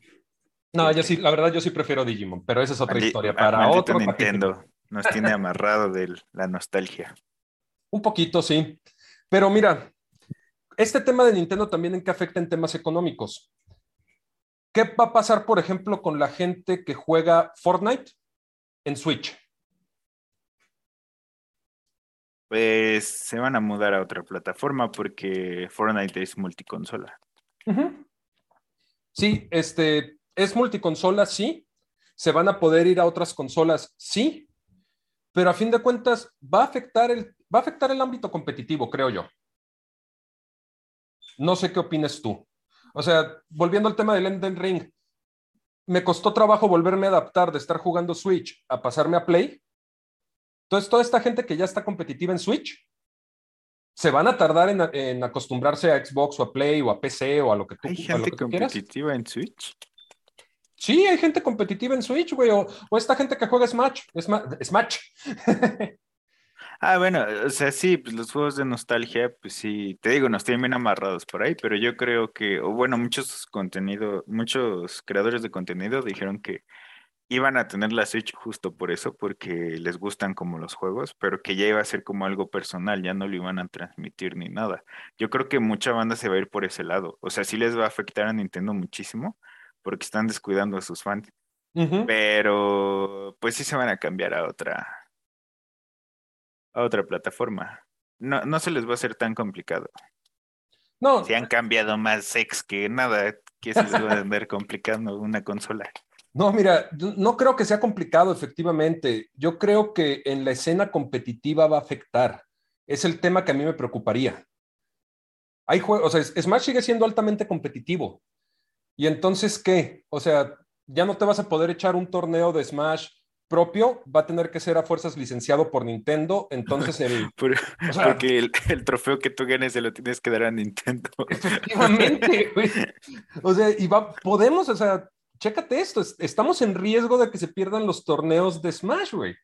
No, 0.73 0.91
yo 0.91 1.03
sí, 1.03 1.19
la 1.19 1.31
verdad, 1.31 1.53
yo 1.53 1.61
sí 1.61 1.69
prefiero 1.69 2.03
Digimon, 2.03 2.47
pero 2.47 2.63
esa 2.63 2.73
es 2.73 2.81
otra 2.81 2.99
historia. 2.99 3.35
Para 3.35 3.69
otro 3.69 3.99
Nintendo 3.99 4.65
nos 4.89 5.07
tiene 5.09 5.33
amarrado 5.33 5.91
de 5.91 6.15
la 6.33 6.49
nostalgia. 6.49 7.15
Un 7.91 8.01
poquito, 8.01 8.41
sí. 8.41 8.81
Pero 9.33 9.49
mira, 9.49 9.91
este 10.77 11.01
tema 11.01 11.25
de 11.25 11.33
Nintendo 11.33 11.67
también 11.67 11.95
en 11.95 12.05
qué 12.05 12.11
afecta 12.11 12.39
en 12.39 12.51
temas 12.51 12.75
económicos. 12.75 13.51
¿Qué 14.75 14.85
va 14.85 15.05
a 15.05 15.13
pasar, 15.15 15.47
por 15.47 15.59
ejemplo, 15.59 16.03
con 16.03 16.19
la 16.19 16.29
gente 16.29 16.85
que 16.85 16.93
juega 16.93 17.51
Fortnite 17.57 18.13
en 18.85 18.95
Switch? 18.95 19.35
Pues 22.47 23.09
se 23.09 23.39
van 23.39 23.57
a 23.57 23.61
mudar 23.61 23.95
a 23.95 24.03
otra 24.03 24.23
plataforma 24.23 24.93
porque 24.93 25.67
Fortnite 25.71 26.23
es 26.23 26.37
multiconsola. 26.37 27.19
Sí, 29.13 29.49
este 29.51 30.19
es 30.37 30.55
multiconsola, 30.55 31.25
sí. 31.25 31.67
Se 32.17 32.33
van 32.33 32.51
a 32.51 32.61
poder 32.61 32.87
ir 32.87 33.01
a 33.01 33.07
otras 33.07 33.33
consolas, 33.33 33.95
sí. 33.97 34.47
Pero 35.33 35.49
a 35.49 35.55
fin 35.55 35.71
de 35.71 35.79
cuentas 35.79 36.31
va 36.43 36.61
a 36.61 36.67
afectar 36.67 37.11
el, 37.11 37.35
va 37.53 37.59
a 37.59 37.63
afectar 37.63 37.91
el 37.91 38.01
ámbito 38.01 38.31
competitivo, 38.31 38.89
creo 38.91 39.11
yo. 39.11 39.29
No 41.39 41.57
sé 41.57 41.73
qué 41.73 41.79
opinas 41.79 42.21
tú. 42.21 42.47
O 42.95 43.03
sea, 43.03 43.37
volviendo 43.49 43.89
al 43.89 43.97
tema 43.97 44.15
del 44.15 44.27
Elden 44.27 44.57
Ring, 44.57 44.91
me 45.87 46.05
costó 46.05 46.33
trabajo 46.33 46.69
volverme 46.69 47.07
a 47.07 47.11
adaptar 47.11 47.51
de 47.51 47.59
estar 47.59 47.79
jugando 47.79 48.15
Switch 48.15 48.65
a 48.69 48.81
pasarme 48.81 49.17
a 49.17 49.27
Play. 49.27 49.61
Entonces, 50.65 50.89
toda 50.89 51.03
esta 51.03 51.21
gente 51.21 51.45
que 51.45 51.57
ya 51.57 51.65
está 51.65 51.85
competitiva 51.85 52.33
en 52.33 52.39
Switch, 52.39 52.87
se 53.95 54.11
van 54.11 54.27
a 54.27 54.37
tardar 54.37 54.69
en, 54.95 55.23
acostumbrarse 55.23 55.93
a 55.93 56.05
Xbox 56.05 56.41
o 56.41 56.45
a 56.45 56.53
Play 56.53 56.81
o 56.81 56.91
a 56.91 57.01
PC 57.01 57.43
o 57.43 57.53
a 57.53 57.57
lo 57.57 57.67
que 57.67 57.77
tú 57.77 57.89
¿Hay 57.89 57.97
gente 57.97 58.31
competitiva 58.31 59.15
en 59.15 59.27
Switch? 59.27 59.77
Sí, 60.77 61.07
hay 61.07 61.19
gente 61.19 61.43
competitiva 61.43 61.95
en 61.95 62.03
Switch, 62.03 62.33
güey, 62.35 62.51
o, 62.51 62.67
esta 62.97 63.15
gente 63.15 63.37
que 63.37 63.47
juega 63.47 63.67
Smash, 63.67 64.03
Smash. 64.63 64.99
Ah, 66.85 66.99
bueno, 66.99 67.25
o 67.47 67.51
sea, 67.51 67.71
sí, 67.71 67.97
pues 67.97 68.13
los 68.17 68.33
juegos 68.33 68.57
de 68.57 68.65
nostalgia, 68.65 69.33
pues 69.41 69.53
sí, 69.55 69.97
te 70.03 70.11
digo, 70.11 70.29
nos 70.29 70.43
tienen 70.43 70.63
bien 70.63 70.75
amarrados 70.75 71.25
por 71.27 71.45
ahí, 71.45 71.55
pero 71.55 71.77
yo 71.77 71.97
creo 71.97 72.33
que, 72.33 72.59
o 72.59 72.73
bueno, 72.73 72.99
muchos 72.99 73.47
contenido, 73.47 74.25
muchos 74.27 75.01
creadores 75.03 75.43
de 75.43 75.51
contenido 75.53 76.03
dijeron 76.03 76.43
que 76.43 76.65
iban 77.29 77.57
a 77.57 77.69
tener 77.69 77.93
la 77.93 78.07
Switch 78.07 78.35
justo 78.35 78.77
por 78.77 78.91
eso, 78.93 79.17
porque 79.17 79.51
les 79.79 79.99
gustan 79.99 80.35
como 80.35 80.59
los 80.59 80.75
juegos, 80.75 81.15
pero 81.15 81.43
que 81.43 81.57
ya 81.57 81.67
iba 81.69 81.81
a 81.81 81.85
ser 81.85 82.05
como 82.05 82.27
algo 82.27 82.51
personal, 82.51 83.03
ya 83.03 83.15
no 83.15 83.29
lo 83.29 83.37
iban 83.37 83.59
a 83.61 83.69
transmitir 83.69 84.37
ni 84.37 84.49
nada. 84.49 84.85
Yo 85.19 85.31
creo 85.31 85.49
que 85.49 85.61
mucha 85.61 85.93
banda 85.93 86.17
se 86.17 86.29
va 86.29 86.37
a 86.37 86.39
ir 86.39 86.51
por 86.51 86.65
ese 86.65 86.85
lado, 86.85 87.19
o 87.21 87.31
sea, 87.31 87.45
sí 87.45 87.57
les 87.59 87.79
va 87.79 87.85
a 87.85 87.89
afectar 87.89 88.27
a 88.29 88.33
Nintendo 88.33 88.75
muchísimo, 88.75 89.39
porque 89.83 90.05
están 90.05 90.27
descuidando 90.29 90.77
a 90.79 90.83
sus 90.83 91.03
fans, 91.03 91.31
pero 92.07 93.37
pues 93.41 93.55
sí 93.57 93.65
se 93.65 93.77
van 93.77 93.89
a 93.89 93.99
cambiar 93.99 94.35
a 94.35 94.49
otra 94.49 95.02
a 96.73 96.83
otra 96.83 97.05
plataforma. 97.05 97.81
No, 98.19 98.43
no 98.43 98.59
se 98.61 98.71
les 98.71 98.87
va 98.87 98.93
a 98.93 98.95
hacer 98.95 99.15
tan 99.15 99.35
complicado. 99.35 99.91
No. 101.01 101.25
Si 101.25 101.35
han 101.35 101.47
cambiado 101.47 101.99
más 101.99 102.25
sex 102.25 102.63
que 102.63 102.89
nada, 102.89 103.35
que 103.61 103.75
se 103.75 103.83
les 103.83 103.93
va 103.93 104.13
a 104.13 104.21
andar 104.21 104.47
complicando 104.47 105.19
una 105.19 105.43
consola. 105.43 105.91
No, 106.35 106.53
mira, 106.53 106.89
no 107.17 107.37
creo 107.37 107.57
que 107.57 107.65
sea 107.65 107.81
complicado, 107.81 108.33
efectivamente. 108.33 109.29
Yo 109.35 109.59
creo 109.59 109.93
que 109.93 110.23
en 110.25 110.45
la 110.45 110.53
escena 110.53 110.91
competitiva 110.91 111.67
va 111.67 111.79
a 111.79 111.81
afectar. 111.81 112.45
Es 112.87 113.05
el 113.05 113.21
tema 113.21 113.45
que 113.45 113.51
a 113.51 113.55
mí 113.55 113.65
me 113.65 113.75
preocuparía. 113.75 114.47
Hay 115.67 115.81
juegos, 115.81 116.15
o 116.15 116.23
sea, 116.23 116.43
Smash 116.43 116.63
sigue 116.63 116.83
siendo 116.83 117.05
altamente 117.05 117.47
competitivo. 117.47 118.23
Y 118.97 119.07
entonces, 119.07 119.63
¿qué? 119.63 120.05
O 120.09 120.21
sea, 120.21 120.57
ya 120.87 121.05
no 121.05 121.17
te 121.17 121.25
vas 121.25 121.39
a 121.39 121.49
poder 121.49 121.71
echar 121.71 121.97
un 121.97 122.11
torneo 122.11 122.53
de 122.53 122.65
Smash 122.65 123.09
propio 123.53 124.03
va 124.05 124.21
a 124.21 124.27
tener 124.27 124.51
que 124.51 124.61
ser 124.61 124.79
a 124.79 124.83
fuerzas 124.83 125.19
licenciado 125.19 125.71
por 125.71 125.85
Nintendo, 125.85 126.49
entonces 126.51 126.99
el... 127.03 127.31
porque 127.37 128.39
el, 128.39 128.85
trofeo 128.85 129.19
que 129.19 129.29
tú 129.29 129.45
ganes 129.45 129.75
se 129.75 129.83
lo 129.83 129.93
tienes 129.93 130.23
que 130.23 130.31
dar 130.31 130.45
a 130.45 130.51
Nintendo. 130.51 131.11
Efectivamente, 131.29 132.51
güey. 132.55 132.71
O 133.43 133.53
sea, 133.53 133.69
y 133.69 133.87
va, 133.89 134.15
podemos, 134.15 134.71
o 134.71 134.75
sea, 134.75 135.07
chécate 135.39 135.81
esto, 135.81 136.03
estamos 136.19 136.63
en 136.63 136.75
riesgo 136.75 137.19
de 137.19 137.31
que 137.31 137.37
se 137.37 137.49
pierdan 137.49 137.87
los 137.87 138.07
torneos 138.07 138.63
de 138.63 138.73
Smash, 138.73 139.13
güey. 139.13 139.37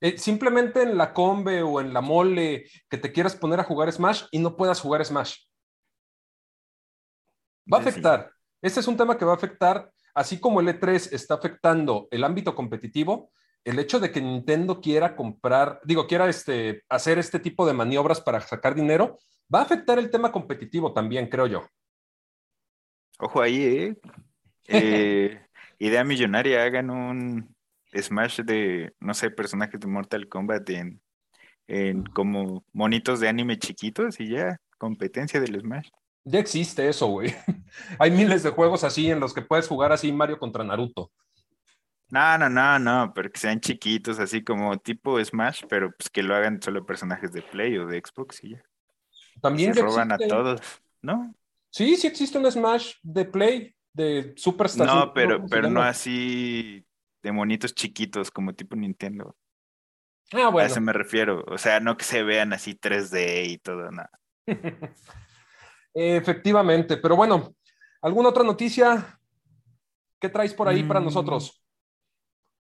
Eh, 0.00 0.18
simplemente 0.18 0.82
en 0.82 0.98
la 0.98 1.14
combe 1.14 1.62
o 1.62 1.80
en 1.80 1.94
la 1.94 2.00
mole 2.00 2.64
que 2.90 2.98
te 2.98 3.12
quieras 3.12 3.36
poner 3.36 3.60
a 3.60 3.64
jugar 3.64 3.92
Smash 3.92 4.24
y 4.32 4.40
no 4.40 4.56
puedas 4.56 4.80
jugar 4.80 5.04
Smash. 5.04 5.36
Va 7.72 7.78
a 7.78 7.80
afectar. 7.80 8.32
Este 8.60 8.80
es 8.80 8.88
un 8.88 8.96
tema 8.96 9.16
que 9.16 9.24
va 9.24 9.34
a 9.34 9.36
afectar 9.36 9.93
así 10.14 10.38
como 10.38 10.60
el 10.60 10.68
E3 10.68 11.12
está 11.12 11.34
afectando 11.34 12.08
el 12.10 12.24
ámbito 12.24 12.54
competitivo, 12.54 13.30
el 13.64 13.78
hecho 13.78 13.98
de 13.98 14.10
que 14.10 14.20
Nintendo 14.20 14.80
quiera 14.80 15.16
comprar, 15.16 15.80
digo, 15.84 16.06
quiera 16.06 16.28
este, 16.28 16.82
hacer 16.88 17.18
este 17.18 17.40
tipo 17.40 17.66
de 17.66 17.72
maniobras 17.72 18.20
para 18.20 18.40
sacar 18.40 18.74
dinero, 18.74 19.18
va 19.52 19.60
a 19.60 19.62
afectar 19.62 19.98
el 19.98 20.10
tema 20.10 20.30
competitivo 20.30 20.92
también, 20.92 21.28
creo 21.28 21.46
yo. 21.46 21.66
Ojo 23.18 23.40
ahí, 23.40 23.62
¿eh? 23.62 23.96
eh 24.68 25.40
idea 25.78 26.04
millonaria, 26.04 26.62
hagan 26.64 26.90
un 26.90 27.54
Smash 27.94 28.40
de, 28.40 28.92
no 29.00 29.14
sé, 29.14 29.30
personajes 29.30 29.80
de 29.80 29.86
Mortal 29.86 30.28
Kombat 30.28 30.68
en, 30.70 31.00
en 31.66 32.04
como 32.04 32.64
monitos 32.72 33.20
de 33.20 33.28
anime 33.28 33.58
chiquitos 33.58 34.18
y 34.20 34.28
ya, 34.28 34.58
competencia 34.78 35.40
del 35.40 35.60
Smash. 35.60 35.88
Ya 36.24 36.38
existe 36.38 36.88
eso, 36.88 37.06
güey. 37.08 37.34
Hay 37.98 38.10
miles 38.10 38.42
de 38.42 38.50
juegos 38.50 38.82
así 38.84 39.10
en 39.10 39.20
los 39.20 39.34
que 39.34 39.42
puedes 39.42 39.68
jugar 39.68 39.92
así 39.92 40.10
Mario 40.12 40.38
contra 40.38 40.64
Naruto. 40.64 41.12
No, 42.08 42.38
no, 42.38 42.48
no, 42.48 42.78
no, 42.78 43.12
pero 43.14 43.30
que 43.30 43.40
sean 43.40 43.60
chiquitos, 43.60 44.18
así 44.18 44.42
como 44.44 44.78
tipo 44.78 45.22
Smash, 45.22 45.64
pero 45.68 45.92
pues 45.96 46.08
que 46.10 46.22
lo 46.22 46.34
hagan 46.34 46.62
solo 46.62 46.86
personajes 46.86 47.32
de 47.32 47.42
Play 47.42 47.76
o 47.78 47.86
de 47.86 48.00
Xbox 48.04 48.44
y 48.44 48.50
ya. 48.50 48.62
También 49.40 49.74
se 49.74 49.82
roban 49.82 50.12
a 50.12 50.18
todos, 50.18 50.60
¿no? 51.02 51.34
Sí, 51.70 51.96
sí 51.96 52.06
existe 52.06 52.38
un 52.38 52.50
Smash 52.50 52.94
de 53.02 53.24
Play, 53.24 53.74
de 53.92 54.32
Superstar. 54.36 54.86
No, 54.86 55.12
pero, 55.12 55.44
pero 55.46 55.68
no 55.68 55.82
así 55.82 56.86
de 57.22 57.32
monitos 57.32 57.74
chiquitos 57.74 58.30
como 58.30 58.54
tipo 58.54 58.76
Nintendo. 58.76 59.36
Ah, 60.32 60.48
bueno. 60.48 60.68
A 60.68 60.70
eso 60.70 60.80
me 60.80 60.92
refiero. 60.92 61.44
O 61.48 61.58
sea, 61.58 61.80
no 61.80 61.96
que 61.96 62.04
se 62.04 62.22
vean 62.22 62.52
así 62.52 62.74
3D 62.74 63.46
y 63.48 63.58
todo, 63.58 63.90
nada. 63.90 64.10
Efectivamente, 65.94 66.96
pero 66.96 67.14
bueno, 67.14 67.54
¿alguna 68.02 68.30
otra 68.30 68.42
noticia 68.42 69.18
que 70.20 70.28
traes 70.28 70.52
por 70.52 70.68
ahí 70.68 70.82
para 70.82 71.00
mm. 71.00 71.04
nosotros? 71.04 71.62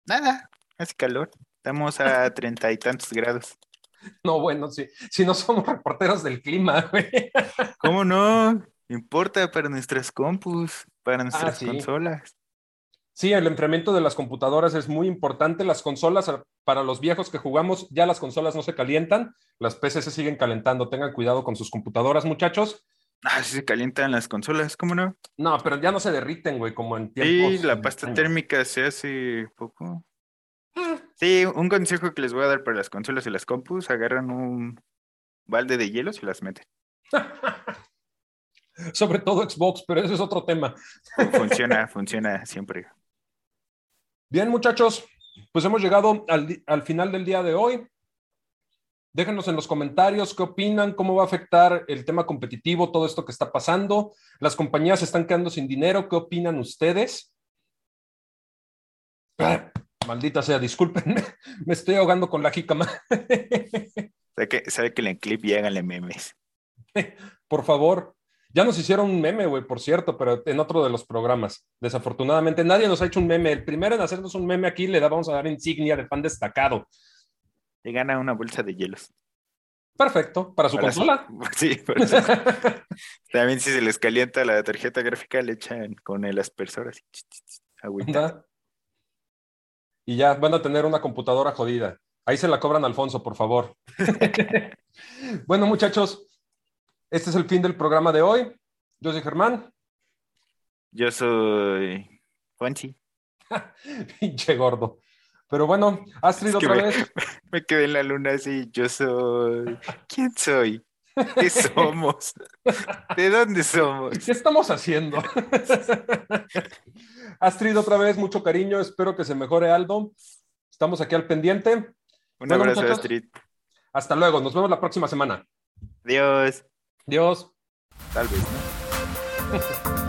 Nada, 0.06 0.48
hace 0.76 0.94
calor. 0.94 1.30
Estamos 1.56 1.98
a 1.98 2.30
treinta 2.34 2.70
y 2.70 2.76
tantos 2.76 3.12
grados. 3.12 3.58
No, 4.22 4.38
bueno, 4.40 4.70
sí. 4.70 4.86
Si 5.10 5.24
no 5.24 5.34
somos 5.34 5.66
reporteros 5.66 6.22
del 6.22 6.42
clima, 6.42 6.82
güey. 6.92 7.32
¿Cómo 7.78 8.04
no? 8.04 8.62
Importa 8.88 9.50
para 9.50 9.68
nuestras 9.68 10.12
compus, 10.12 10.84
para 11.02 11.20
ah, 11.20 11.24
nuestras 11.24 11.58
consolas. 11.58 12.36
Sí, 13.12 13.32
el 13.32 13.46
enfriamiento 13.46 13.94
de 13.94 14.02
las 14.02 14.14
computadoras 14.14 14.74
es 14.74 14.88
muy 14.88 15.08
importante. 15.08 15.64
Las 15.64 15.82
consolas, 15.82 16.30
para 16.64 16.84
los 16.84 17.00
viejos 17.00 17.30
que 17.30 17.38
jugamos, 17.38 17.88
ya 17.90 18.04
las 18.04 18.20
consolas 18.20 18.54
no 18.54 18.62
se 18.62 18.74
calientan, 18.74 19.34
las 19.58 19.74
PCs 19.74 20.04
se 20.04 20.10
siguen 20.10 20.36
calentando. 20.36 20.90
Tengan 20.90 21.14
cuidado 21.14 21.42
con 21.42 21.56
sus 21.56 21.70
computadoras, 21.70 22.26
muchachos. 22.26 22.86
Ah, 23.22 23.42
sí 23.42 23.56
se 23.56 23.64
calientan 23.64 24.12
las 24.12 24.28
consolas, 24.28 24.76
¿cómo 24.76 24.94
no? 24.94 25.16
No, 25.36 25.58
pero 25.62 25.80
ya 25.80 25.90
no 25.90 26.00
se 26.00 26.12
derriten, 26.12 26.58
güey, 26.58 26.74
como 26.74 26.96
en 26.96 27.12
tiempos. 27.12 27.60
Sí, 27.60 27.66
la 27.66 27.80
pasta 27.80 28.12
térmica 28.14 28.64
se 28.64 28.84
hace 28.84 29.48
poco. 29.56 30.04
Ah. 30.74 30.98
Sí, 31.16 31.44
un 31.44 31.68
consejo 31.68 32.12
que 32.12 32.22
les 32.22 32.32
voy 32.32 32.44
a 32.44 32.48
dar 32.48 32.62
para 32.62 32.76
las 32.76 32.90
consolas 32.90 33.26
y 33.26 33.30
las 33.30 33.46
compus, 33.46 33.90
agarran 33.90 34.30
un 34.30 34.80
balde 35.46 35.76
de 35.76 35.90
hielo 35.90 36.10
y 36.10 36.26
las 36.26 36.42
meten. 36.42 36.64
Sobre 38.92 39.20
todo 39.20 39.48
Xbox, 39.48 39.84
pero 39.88 40.02
eso 40.02 40.14
es 40.14 40.20
otro 40.20 40.44
tema. 40.44 40.74
Funciona, 41.32 41.88
funciona 41.88 42.44
siempre. 42.44 42.86
Bien, 44.28 44.50
muchachos, 44.50 45.06
pues 45.52 45.64
hemos 45.64 45.80
llegado 45.80 46.26
al, 46.28 46.62
al 46.66 46.82
final 46.82 47.10
del 47.10 47.24
día 47.24 47.42
de 47.42 47.54
hoy. 47.54 47.88
Déjenos 49.16 49.48
en 49.48 49.56
los 49.56 49.66
comentarios 49.66 50.34
qué 50.34 50.42
opinan, 50.42 50.92
cómo 50.92 51.14
va 51.14 51.22
a 51.22 51.24
afectar 51.24 51.86
el 51.88 52.04
tema 52.04 52.26
competitivo, 52.26 52.92
todo 52.92 53.06
esto 53.06 53.24
que 53.24 53.32
está 53.32 53.50
pasando. 53.50 54.12
Las 54.40 54.54
compañías 54.54 55.00
están 55.00 55.26
quedando 55.26 55.48
sin 55.48 55.66
dinero, 55.66 56.06
¿qué 56.06 56.16
opinan 56.16 56.58
ustedes? 56.58 57.32
Ah, 59.38 59.72
maldita 60.06 60.42
sea, 60.42 60.58
discúlpenme, 60.58 61.24
me 61.64 61.72
estoy 61.72 61.94
ahogando 61.94 62.28
con 62.28 62.42
la 62.42 62.50
jícama. 62.50 62.86
¿Sabe 64.36 64.48
que, 64.50 64.70
sabe 64.70 64.92
que 64.92 65.08
en 65.08 65.16
clip 65.16 65.42
lléganle 65.42 65.82
memes? 65.82 66.36
Por 67.48 67.64
favor. 67.64 68.14
Ya 68.52 68.64
nos 68.64 68.78
hicieron 68.78 69.08
un 69.08 69.22
meme, 69.22 69.46
güey, 69.46 69.66
por 69.66 69.80
cierto, 69.80 70.18
pero 70.18 70.42
en 70.44 70.60
otro 70.60 70.84
de 70.84 70.90
los 70.90 71.06
programas. 71.06 71.66
Desafortunadamente, 71.80 72.64
nadie 72.64 72.86
nos 72.86 73.00
ha 73.00 73.06
hecho 73.06 73.20
un 73.20 73.28
meme. 73.28 73.50
El 73.50 73.64
primero 73.64 73.94
en 73.94 74.02
hacernos 74.02 74.34
un 74.34 74.44
meme 74.44 74.68
aquí 74.68 74.86
le 74.86 75.00
vamos 75.00 75.30
a 75.30 75.32
dar 75.32 75.46
insignia 75.46 75.96
de 75.96 76.06
fan 76.06 76.20
destacado 76.20 76.86
le 77.86 77.92
gana 77.92 78.18
una 78.18 78.32
bolsa 78.32 78.64
de 78.64 78.74
hielos. 78.74 79.14
Perfecto, 79.96 80.52
para 80.56 80.68
su 80.68 80.76
consola. 80.76 81.24
sí, 81.56 81.80
también 83.32 83.60
si 83.60 83.70
se 83.70 83.80
les 83.80 83.96
calienta 83.96 84.44
la 84.44 84.60
tarjeta 84.64 85.02
gráfica, 85.02 85.40
le 85.40 85.52
echan 85.52 85.94
con 86.02 86.24
el 86.24 86.36
aspersor 86.40 86.88
así, 86.88 87.02
agüita. 87.80 88.44
Y 90.04 90.16
ya 90.16 90.34
van 90.34 90.54
a 90.54 90.62
tener 90.62 90.84
una 90.84 91.00
computadora 91.00 91.52
jodida. 91.52 91.96
Ahí 92.24 92.36
se 92.36 92.48
la 92.48 92.58
cobran 92.58 92.84
Alfonso, 92.84 93.22
por 93.22 93.36
favor. 93.36 93.76
bueno, 95.46 95.66
muchachos, 95.66 96.26
este 97.08 97.30
es 97.30 97.36
el 97.36 97.48
fin 97.48 97.62
del 97.62 97.76
programa 97.76 98.10
de 98.10 98.22
hoy. 98.22 98.52
Yo 98.98 99.12
soy 99.12 99.22
Germán. 99.22 99.72
Yo 100.90 101.12
soy 101.12 102.20
Juanchi. 102.56 102.96
Pinche 104.18 104.56
gordo. 104.56 104.98
Pero 105.48 105.66
bueno, 105.66 106.04
Astrid 106.22 106.56
otra 106.56 106.74
vez. 106.74 107.12
Me 107.52 107.64
quedé 107.64 107.84
en 107.84 107.92
la 107.92 108.02
luna 108.02 108.32
así, 108.32 108.68
yo 108.72 108.88
soy. 108.88 109.78
¿Quién 110.08 110.32
soy? 110.36 110.84
¿Qué 111.34 111.48
somos? 111.48 112.34
¿De 113.16 113.30
dónde 113.30 113.62
somos? 113.62 114.18
¿Qué 114.18 114.32
estamos 114.32 114.70
haciendo? 114.70 115.18
Astrid, 117.40 117.78
otra 117.78 117.96
vez, 117.96 118.18
mucho 118.18 118.42
cariño. 118.42 118.80
Espero 118.80 119.16
que 119.16 119.24
se 119.24 119.34
mejore 119.34 119.70
Aldo. 119.70 120.12
Estamos 120.70 121.00
aquí 121.00 121.14
al 121.14 121.26
pendiente. 121.26 121.86
Un 122.38 122.52
abrazo, 122.52 122.82
Astrid. 122.82 123.24
Hasta 123.92 124.14
luego. 124.14 124.40
Nos 124.40 124.54
vemos 124.54 124.68
la 124.68 124.80
próxima 124.80 125.08
semana. 125.08 125.46
Adiós. 126.04 126.66
Adiós. 127.06 127.50
Tal 128.12 128.28
vez, 128.28 128.40
¿no? 128.40 130.00